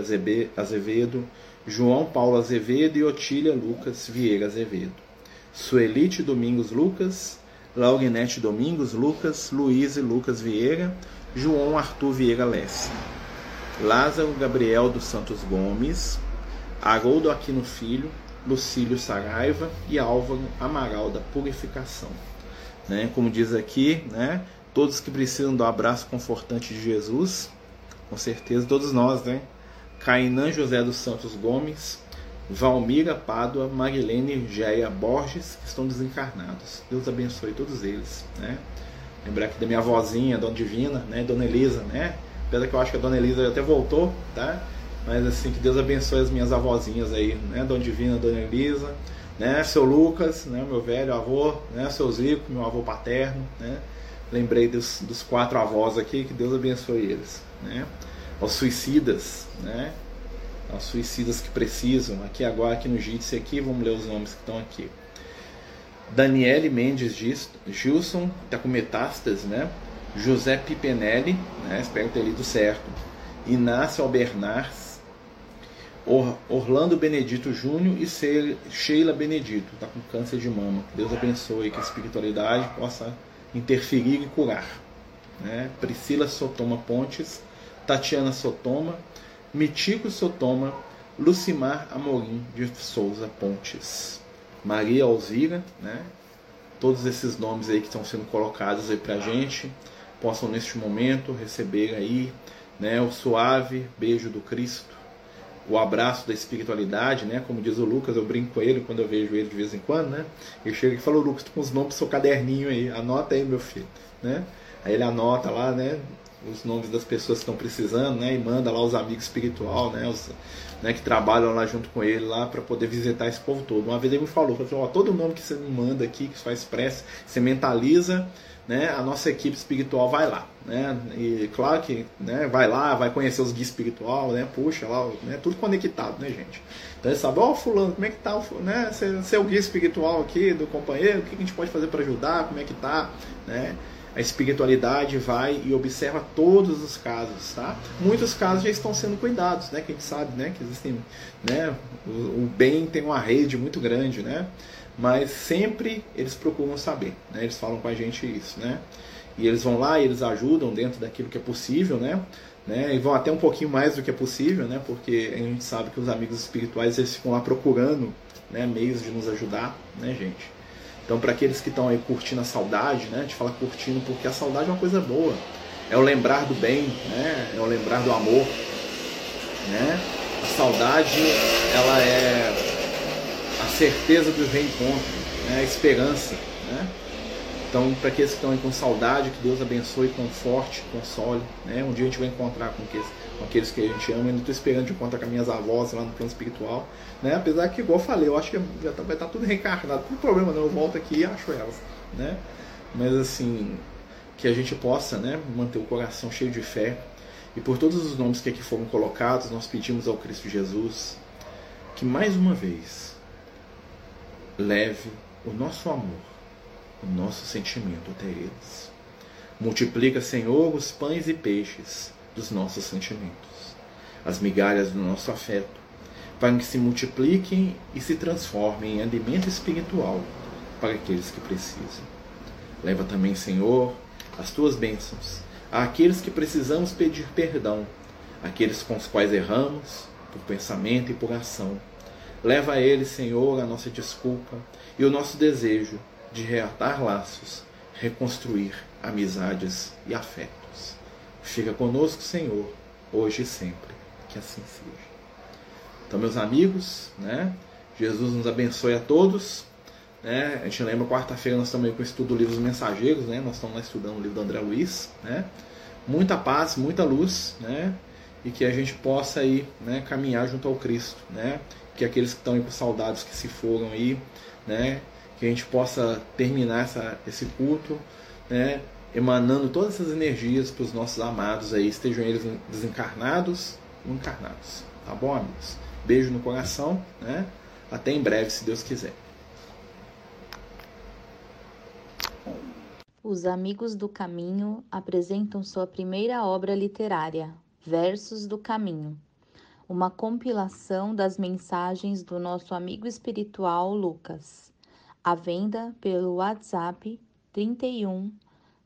Azevedo, 0.57 1.27
João 1.67 2.05
Paulo 2.05 2.37
Azevedo 2.37 2.97
e 2.97 3.03
Otília 3.03 3.53
Lucas 3.53 4.07
Vieira 4.07 4.45
Azevedo. 4.45 5.04
Suelite 5.55 6.21
Domingos 6.21 6.69
Lucas, 6.69 7.39
Laurinete 7.73 8.41
Domingos 8.41 8.91
Lucas, 8.91 9.51
Luiz 9.51 9.95
e 9.95 10.01
Lucas 10.01 10.41
Vieira, 10.41 10.93
João 11.33 11.77
Arthur 11.77 12.11
Vieira 12.11 12.43
Lessa, 12.43 12.91
Lázaro 13.81 14.33
Gabriel 14.37 14.89
dos 14.89 15.05
Santos 15.05 15.39
Gomes, 15.49 16.19
Haroldo 16.81 17.31
Aquino 17.31 17.63
Filho, 17.63 18.11
Lucílio 18.45 18.99
Saraiva 18.99 19.71
e 19.89 19.97
Álvaro 19.97 20.43
Amaral 20.59 21.09
da 21.09 21.21
Purificação. 21.21 22.09
Né? 22.89 23.09
Como 23.15 23.29
diz 23.29 23.53
aqui, 23.53 24.03
né? 24.11 24.43
todos 24.73 24.99
que 24.99 25.09
precisam 25.09 25.55
do 25.55 25.63
abraço 25.63 26.07
confortante 26.07 26.73
de 26.73 26.81
Jesus, 26.81 27.49
com 28.09 28.17
certeza 28.17 28.67
todos 28.67 28.91
nós, 28.91 29.23
né? 29.23 29.41
Cainã 29.99 30.51
José 30.51 30.83
dos 30.83 30.97
Santos 30.97 31.33
Gomes, 31.33 31.97
Valmira 32.49 33.15
Pádua, 33.15 33.67
Marilene 33.67 34.47
Geia 34.47 34.89
Borges, 34.89 35.57
que 35.61 35.67
estão 35.67 35.87
desencarnados. 35.87 36.83
Deus 36.89 37.07
abençoe 37.07 37.53
todos 37.53 37.83
eles. 37.83 38.23
Né? 38.39 38.57
Lembrar 39.25 39.45
aqui 39.47 39.59
da 39.59 39.65
minha 39.65 39.79
avózinha, 39.79 40.37
Dona 40.37 40.53
Divina, 40.53 40.99
né? 41.09 41.23
Dona 41.23 41.45
Elisa, 41.45 41.81
né? 41.91 42.15
Apesar 42.47 42.67
que 42.67 42.73
eu 42.73 42.79
acho 42.79 42.91
que 42.91 42.97
a 42.97 42.99
Dona 42.99 43.17
Elisa 43.17 43.47
até 43.47 43.61
voltou, 43.61 44.13
tá? 44.35 44.61
Mas 45.07 45.25
assim, 45.25 45.51
que 45.51 45.59
Deus 45.59 45.77
abençoe 45.77 46.21
as 46.21 46.29
minhas 46.29 46.53
avózinhas 46.53 47.11
aí, 47.11 47.35
né? 47.49 47.63
Dona 47.63 47.83
Divina, 47.83 48.17
Dona 48.17 48.39
Elisa, 48.39 48.93
né? 49.39 49.63
Seu 49.63 49.83
Lucas, 49.83 50.45
né? 50.45 50.63
Meu 50.69 50.79
velho 50.79 51.11
avô, 51.11 51.55
né? 51.73 51.89
Seu 51.89 52.11
Zico, 52.11 52.51
meu 52.51 52.63
avô 52.63 52.83
paterno, 52.83 53.43
né? 53.59 53.79
Lembrei 54.31 54.67
dos, 54.67 55.01
dos 55.01 55.23
quatro 55.23 55.57
avós 55.57 55.97
aqui, 55.97 56.23
que 56.23 56.33
Deus 56.33 56.53
abençoe 56.53 56.99
eles, 56.99 57.41
né? 57.63 57.83
Aos 58.39 58.51
suicidas, 58.51 59.47
né? 59.63 59.91
Aos 60.75 60.83
suicidas 60.83 61.41
que 61.41 61.49
precisam. 61.49 62.23
Aqui 62.23 62.43
agora, 62.43 62.73
aqui 62.73 62.87
no 62.87 62.99
Jitsi, 62.99 63.35
aqui, 63.35 63.59
vamos 63.59 63.83
ler 63.83 63.91
os 63.91 64.05
nomes 64.05 64.31
que 64.31 64.39
estão 64.39 64.59
aqui. 64.59 64.89
Daniele 66.11 66.69
Mendes 66.69 67.15
Gilson, 67.67 68.29
está 68.45 68.57
com 68.57 68.67
metástase, 68.67 69.47
né? 69.47 69.69
José 70.15 70.55
Pipenelli, 70.55 71.33
né? 71.67 71.79
espero 71.81 72.09
ter 72.09 72.21
lido 72.21 72.43
certo. 72.43 72.83
Inácio 73.47 74.03
Albernaz, 74.03 74.85
Or 76.05 76.37
Orlando 76.47 76.95
Benedito 76.95 77.51
Júnior 77.51 77.97
e 77.99 78.07
Sheila 78.69 79.11
Benedito, 79.11 79.73
está 79.73 79.87
com 79.87 79.99
câncer 80.11 80.37
de 80.37 80.47
mama. 80.49 80.83
Deus 80.93 81.11
abençoe 81.11 81.71
que 81.71 81.77
a 81.77 81.81
espiritualidade 81.81 82.69
possa 82.77 83.11
interferir 83.55 84.21
e 84.21 84.27
curar. 84.27 84.67
Né? 85.41 85.69
Priscila 85.81 86.27
Sotoma 86.27 86.77
Pontes, 86.77 87.41
Tatiana 87.87 88.31
Sotoma, 88.31 88.95
Mitico 89.55 90.11
Sotoma, 90.11 90.73
Lucimar 91.17 91.87
Amorim 91.89 92.45
de 92.53 92.67
Souza 92.75 93.29
Pontes, 93.39 94.19
Maria 94.65 95.05
Alzira, 95.05 95.63
né? 95.81 96.03
Todos 96.77 97.05
esses 97.05 97.39
nomes 97.39 97.69
aí 97.69 97.79
que 97.79 97.87
estão 97.87 98.03
sendo 98.03 98.29
colocados 98.29 98.91
aí 98.91 98.97
pra 98.97 99.17
gente, 99.17 99.71
possam 100.21 100.49
neste 100.49 100.77
momento 100.77 101.31
receber 101.31 101.95
aí, 101.95 102.33
né, 102.77 102.99
o 102.99 103.09
suave 103.13 103.87
beijo 103.97 104.29
do 104.29 104.41
Cristo, 104.41 104.93
o 105.69 105.77
abraço 105.77 106.27
da 106.27 106.33
espiritualidade, 106.33 107.23
né? 107.23 107.41
Como 107.47 107.61
diz 107.61 107.77
o 107.77 107.85
Lucas, 107.85 108.17
eu 108.17 108.25
brinco 108.25 108.55
com 108.55 108.61
ele 108.61 108.81
quando 108.81 108.99
eu 108.99 109.07
vejo 109.07 109.33
ele 109.33 109.47
de 109.47 109.55
vez 109.55 109.73
em 109.73 109.79
quando, 109.79 110.09
né? 110.09 110.25
Ele 110.65 110.75
chega 110.75 110.95
e 110.95 110.99
fala, 110.99 111.15
Lucas, 111.15 111.43
tô 111.43 111.51
com 111.51 111.61
os 111.61 111.71
nomes 111.71 111.93
do 111.93 111.97
seu 111.97 112.07
caderninho 112.07 112.67
aí, 112.67 112.89
anota 112.89 113.35
aí, 113.35 113.45
meu 113.45 113.59
filho, 113.59 113.87
né? 114.21 114.43
Aí 114.83 114.95
ele 114.95 115.03
anota 115.03 115.49
lá, 115.49 115.71
né? 115.71 115.97
Os 116.51 116.63
nomes 116.63 116.89
das 116.89 117.03
pessoas 117.03 117.39
que 117.39 117.43
estão 117.43 117.55
precisando, 117.55 118.19
né? 118.19 118.33
E 118.33 118.37
manda 118.37 118.71
lá 118.71 118.81
os 118.83 118.93
amigos 118.93 119.23
espiritual, 119.23 119.91
né? 119.91 120.07
Os, 120.07 120.29
né, 120.81 120.93
que 120.93 121.01
trabalham 121.01 121.53
lá 121.53 121.65
junto 121.65 121.89
com 121.89 122.03
ele 122.03 122.25
lá 122.25 122.45
para 122.45 122.61
poder 122.61 122.87
visitar 122.87 123.27
esse 123.27 123.39
povo 123.39 123.63
todo. 123.63 123.89
Uma 123.89 123.97
vez 123.97 124.13
ele 124.13 124.21
me 124.21 124.27
falou, 124.27 124.55
falou, 124.55 124.85
ó, 124.85 124.87
todo 124.87 125.13
nome 125.13 125.33
que 125.33 125.41
você 125.41 125.55
me 125.55 125.69
manda 125.69 126.03
aqui, 126.03 126.27
que 126.27 126.37
faz 126.37 126.63
prece, 126.63 127.03
você 127.25 127.39
mentaliza, 127.39 128.27
né? 128.67 128.89
A 128.89 129.01
nossa 129.01 129.29
equipe 129.29 129.55
espiritual 129.55 130.09
vai 130.09 130.29
lá, 130.29 130.47
né? 130.65 130.97
E 131.17 131.49
claro 131.55 131.81
que, 131.81 132.05
né? 132.19 132.47
Vai 132.47 132.67
lá, 132.67 132.95
vai 132.95 133.09
conhecer 133.09 133.41
os 133.41 133.51
guias 133.51 133.67
espiritual, 133.67 134.31
né? 134.31 134.47
Puxa 134.53 134.87
lá, 134.87 135.09
né? 135.23 135.39
Tudo 135.41 135.55
conectado, 135.55 136.19
né, 136.19 136.29
gente? 136.29 136.61
Então 136.99 137.11
ele 137.11 137.19
sabe, 137.19 137.39
ó, 137.39 137.53
fulano, 137.53 137.93
como 137.93 138.05
é 138.05 138.09
que 138.09 138.17
tá, 138.17 138.41
né? 138.61 138.91
Você 138.91 139.35
é 139.35 139.39
o 139.39 139.43
guia 139.43 139.59
espiritual 139.59 140.21
aqui 140.21 140.53
do 140.53 140.67
companheiro, 140.67 141.19
o 141.19 141.21
que 141.23 141.35
a 141.35 141.39
gente 141.39 141.53
pode 141.53 141.69
fazer 141.69 141.87
para 141.87 142.01
ajudar, 142.01 142.47
como 142.47 142.59
é 142.59 142.63
que 142.63 142.73
tá, 142.73 143.09
né? 143.47 143.75
A 144.15 144.21
espiritualidade 144.21 145.17
vai 145.17 145.61
e 145.65 145.73
observa 145.73 146.23
todos 146.35 146.81
os 146.81 146.95
casos, 146.95 147.53
tá? 147.53 147.77
Muitos 147.99 148.33
casos 148.33 148.63
já 148.63 148.69
estão 148.69 148.93
sendo 148.93 149.19
cuidados, 149.19 149.71
né? 149.71 149.81
Que 149.81 149.91
a 149.91 149.95
gente 149.95 150.05
sabe, 150.05 150.31
né? 150.37 150.53
Que 150.57 150.63
existem, 150.63 150.97
né? 151.43 151.75
O, 152.07 152.09
o 152.09 152.51
bem 152.57 152.85
tem 152.85 153.03
uma 153.03 153.19
rede 153.19 153.57
muito 153.57 153.79
grande, 153.79 154.21
né? 154.21 154.47
Mas 154.97 155.31
sempre 155.31 156.03
eles 156.15 156.33
procuram 156.33 156.77
saber, 156.77 157.13
né? 157.33 157.43
Eles 157.43 157.57
falam 157.57 157.77
com 157.79 157.87
a 157.89 157.93
gente 157.93 158.25
isso, 158.25 158.57
né? 158.59 158.79
E 159.37 159.47
eles 159.47 159.63
vão 159.63 159.77
lá 159.77 159.99
e 159.99 160.05
eles 160.05 160.21
ajudam 160.21 160.73
dentro 160.73 160.99
daquilo 160.99 161.27
que 161.27 161.37
é 161.37 161.41
possível, 161.41 161.97
né? 161.97 162.21
né? 162.65 162.95
E 162.95 162.99
vão 162.99 163.13
até 163.13 163.29
um 163.31 163.37
pouquinho 163.37 163.69
mais 163.69 163.95
do 163.97 164.01
que 164.01 164.09
é 164.09 164.13
possível, 164.13 164.65
né? 164.65 164.81
Porque 164.85 165.33
a 165.33 165.37
gente 165.37 165.63
sabe 165.63 165.89
que 165.89 165.99
os 165.99 166.07
amigos 166.07 166.39
espirituais 166.39 166.97
eles 166.97 167.15
ficam 167.15 167.33
lá 167.33 167.41
procurando, 167.41 168.13
né? 168.49 168.65
Meios 168.65 169.03
de 169.03 169.11
nos 169.11 169.27
ajudar, 169.27 169.77
né, 169.99 170.15
gente? 170.17 170.54
Então, 171.05 171.19
para 171.19 171.31
aqueles 171.31 171.61
que 171.61 171.69
estão 171.69 171.87
aí 171.87 171.99
curtindo 172.07 172.41
a 172.41 172.43
saudade, 172.43 173.05
né? 173.05 173.19
A 173.19 173.21
gente 173.21 173.35
fala 173.35 173.51
curtindo 173.51 174.01
porque 174.01 174.27
a 174.27 174.31
saudade 174.31 174.67
é 174.67 174.71
uma 174.71 174.79
coisa 174.79 174.99
boa. 174.99 175.35
É 175.89 175.95
o 175.95 176.01
lembrar 176.01 176.45
do 176.45 176.55
bem, 176.55 176.87
né? 177.09 177.51
É 177.55 177.59
o 177.59 177.65
lembrar 177.65 177.99
do 177.99 178.11
amor, 178.11 178.45
né? 179.69 179.99
A 180.43 180.57
saudade, 180.57 181.21
ela 181.75 181.99
é 181.99 182.53
a 183.63 183.67
certeza 183.67 184.31
do 184.31 184.51
reencontro, 184.51 185.13
né? 185.47 185.59
a 185.59 185.63
esperança, 185.63 186.33
né? 186.71 186.87
Então, 187.69 187.93
para 187.99 188.09
aqueles 188.09 188.31
que 188.31 188.37
estão 188.37 188.51
aí 188.51 188.57
com 188.57 188.71
saudade, 188.71 189.29
que 189.29 189.43
Deus 189.43 189.61
abençoe, 189.61 190.07
conforte, 190.09 190.81
console. 190.91 191.41
Né? 191.65 191.83
Um 191.83 191.91
dia 191.91 192.05
a 192.05 192.07
gente 192.07 192.17
vai 192.17 192.29
encontrar 192.29 192.69
com 192.69 192.83
aqueles, 192.83 193.05
com 193.37 193.45
aqueles 193.45 193.71
que 193.71 193.81
a 193.81 193.87
gente 193.87 194.11
ama. 194.11 194.29
Ainda 194.29 194.39
estou 194.39 194.51
esperando 194.51 194.85
de 194.85 194.93
encontrar 194.93 195.19
com 195.19 195.25
as 195.25 195.31
minhas 195.31 195.49
avós 195.49 195.93
lá 195.93 196.01
no 196.01 196.11
plano 196.11 196.31
espiritual. 196.31 196.87
Né? 197.21 197.35
Apesar 197.35 197.67
que, 197.69 197.81
igual 197.81 197.99
eu 197.99 198.05
falei, 198.05 198.27
eu 198.27 198.37
acho 198.37 198.51
que 198.51 198.59
já 198.83 198.91
tá, 198.91 199.03
vai 199.03 199.15
estar 199.15 199.25
tá 199.25 199.31
tudo 199.31 199.45
reencarnado. 199.45 200.01
Não 200.01 200.09
tem 200.09 200.17
problema, 200.17 200.51
não. 200.51 200.63
Eu 200.63 200.69
volto 200.69 200.97
aqui 200.97 201.19
e 201.19 201.25
acho 201.25 201.51
elas. 201.51 201.75
Né? 202.17 202.37
Mas, 202.93 203.13
assim, 203.13 203.77
que 204.37 204.47
a 204.47 204.53
gente 204.53 204.75
possa 204.75 205.17
né, 205.17 205.39
manter 205.55 205.79
o 205.79 205.83
coração 205.83 206.31
cheio 206.31 206.51
de 206.51 206.61
fé. 206.61 206.97
E 207.55 207.61
por 207.61 207.77
todos 207.77 208.03
os 208.05 208.17
nomes 208.17 208.41
que 208.41 208.49
aqui 208.49 208.61
foram 208.61 208.85
colocados, 208.85 209.49
nós 209.49 209.65
pedimos 209.65 210.07
ao 210.07 210.17
Cristo 210.17 210.49
Jesus 210.49 211.17
que 211.95 212.03
mais 212.03 212.35
uma 212.35 212.53
vez 212.53 213.15
leve 214.57 215.09
o 215.45 215.51
nosso 215.51 215.89
amor 215.89 216.35
o 217.05 217.11
nosso 217.15 217.45
sentimento 217.45 218.11
até 218.11 218.25
eles. 218.25 218.91
Multiplica, 219.59 220.19
Senhor, 220.19 220.73
os 220.73 220.91
pães 220.91 221.27
e 221.27 221.33
peixes 221.33 222.11
dos 222.35 222.51
nossos 222.51 222.83
sentimentos, 222.83 223.75
as 224.25 224.39
migalhas 224.39 224.91
do 224.91 224.99
nosso 224.99 225.31
afeto, 225.31 225.85
para 226.39 226.55
que 226.57 226.65
se 226.65 226.77
multipliquem 226.77 227.75
e 227.93 228.01
se 228.01 228.15
transformem 228.15 228.97
em 228.97 229.01
alimento 229.01 229.47
espiritual 229.47 230.21
para 230.81 230.93
aqueles 230.93 231.31
que 231.31 231.39
precisam. 231.41 232.03
Leva 232.83 233.03
também, 233.03 233.35
Senhor, 233.35 233.93
as 234.37 234.51
tuas 234.51 234.75
bênçãos 234.75 235.45
àqueles 235.71 236.21
que 236.21 236.31
precisamos 236.31 236.91
pedir 236.91 237.27
perdão, 237.35 237.85
aqueles 238.43 238.81
com 238.83 238.95
os 238.95 239.07
quais 239.07 239.33
erramos, 239.33 240.05
por 240.31 240.41
pensamento 240.43 241.11
e 241.11 241.15
por 241.15 241.31
ação. 241.31 241.79
Leva 242.43 242.73
a 242.73 242.81
eles, 242.81 243.09
Senhor, 243.09 243.59
a 243.59 243.65
nossa 243.65 243.89
desculpa 243.89 244.57
e 244.97 245.03
o 245.03 245.09
nosso 245.09 245.37
desejo 245.37 245.99
de 246.31 246.43
reatar 246.43 247.03
laços, 247.03 247.63
reconstruir 247.93 248.73
amizades 249.01 249.93
e 250.07 250.13
afetos. 250.13 250.64
Fica 251.45 251.73
conosco, 251.73 252.21
Senhor, 252.21 252.65
hoje 253.13 253.43
e 253.43 253.45
sempre. 253.45 253.95
Que 254.29 254.39
assim 254.39 254.61
seja. 254.67 255.05
Então, 256.07 256.19
meus 256.19 256.35
amigos, 256.35 257.09
né? 257.17 257.53
Jesus 257.97 258.33
nos 258.33 258.45
abençoe 258.45 258.93
a 258.93 258.99
todos. 258.99 259.63
Né? 260.21 260.59
A 260.61 260.65
gente 260.65 260.83
lembra, 260.83 261.07
quarta-feira 261.07 261.57
nós 261.57 261.67
estamos 261.67 261.87
aí 261.87 261.93
com 261.93 262.01
o 262.01 262.05
estudo 262.05 262.29
do 262.29 262.35
livro 262.35 262.53
dos 262.53 262.61
mensageiros, 262.61 263.25
né? 263.25 263.39
Nós 263.39 263.55
estamos 263.55 263.75
lá 263.75 263.81
estudando 263.81 264.17
o 264.17 264.21
livro 264.21 264.33
do 264.33 264.41
André 264.41 264.59
Luiz, 264.59 265.09
né? 265.23 265.45
Muita 266.07 266.35
paz, 266.35 266.75
muita 266.75 267.03
luz, 267.03 267.55
né? 267.61 267.93
E 268.43 268.51
que 268.51 268.65
a 268.65 268.71
gente 268.71 268.93
possa 268.93 269.39
aí, 269.39 269.67
né, 269.81 270.03
caminhar 270.07 270.47
junto 270.47 270.67
ao 270.67 270.75
Cristo, 270.75 271.17
né? 271.29 271.59
Que 271.95 272.03
aqueles 272.03 272.33
que 272.33 272.39
estão 272.39 272.55
aí 272.55 272.61
com 272.61 272.71
saudades 272.71 273.23
que 273.23 273.35
se 273.35 273.47
foram 273.47 273.91
aí, 273.91 274.19
né? 274.67 274.99
que 275.39 275.45
a 275.45 275.49
gente 275.49 275.65
possa 275.65 276.21
terminar 276.37 276.83
essa, 276.83 277.17
esse 277.27 277.45
culto, 277.57 277.99
né, 278.49 278.81
emanando 279.15 279.69
todas 279.69 279.95
essas 279.95 280.11
energias 280.11 280.69
para 280.69 280.83
os 280.83 280.93
nossos 280.93 281.21
amados 281.21 281.73
aí, 281.73 281.87
estejam 281.87 282.25
eles 282.25 282.43
desencarnados 282.69 283.77
ou 284.05 284.13
encarnados. 284.13 284.83
Tá 285.05 285.15
bom, 285.15 285.33
amigos? 285.33 285.77
Beijo 286.03 286.31
no 286.31 286.41
coração, 286.41 287.01
né? 287.21 287.47
Até 287.89 288.11
em 288.11 288.21
breve, 288.21 288.49
se 288.49 288.65
Deus 288.65 288.83
quiser. 288.83 289.13
Os 293.23 293.45
Amigos 293.45 293.95
do 293.95 294.09
Caminho 294.09 294.83
apresentam 294.91 295.63
sua 295.63 295.87
primeira 295.87 296.43
obra 296.43 296.75
literária, 296.75 297.53
Versos 297.83 298.45
do 298.45 298.57
Caminho, 298.57 299.17
uma 299.87 300.11
compilação 300.11 301.15
das 301.15 301.37
mensagens 301.37 302.21
do 302.21 302.37
nosso 302.37 302.75
amigo 302.75 303.07
espiritual 303.07 303.95
Lucas 303.95 304.73
à 305.23 305.33
venda 305.33 305.95
pelo 305.99 306.35
WhatsApp 306.35 307.19
31 307.51 308.31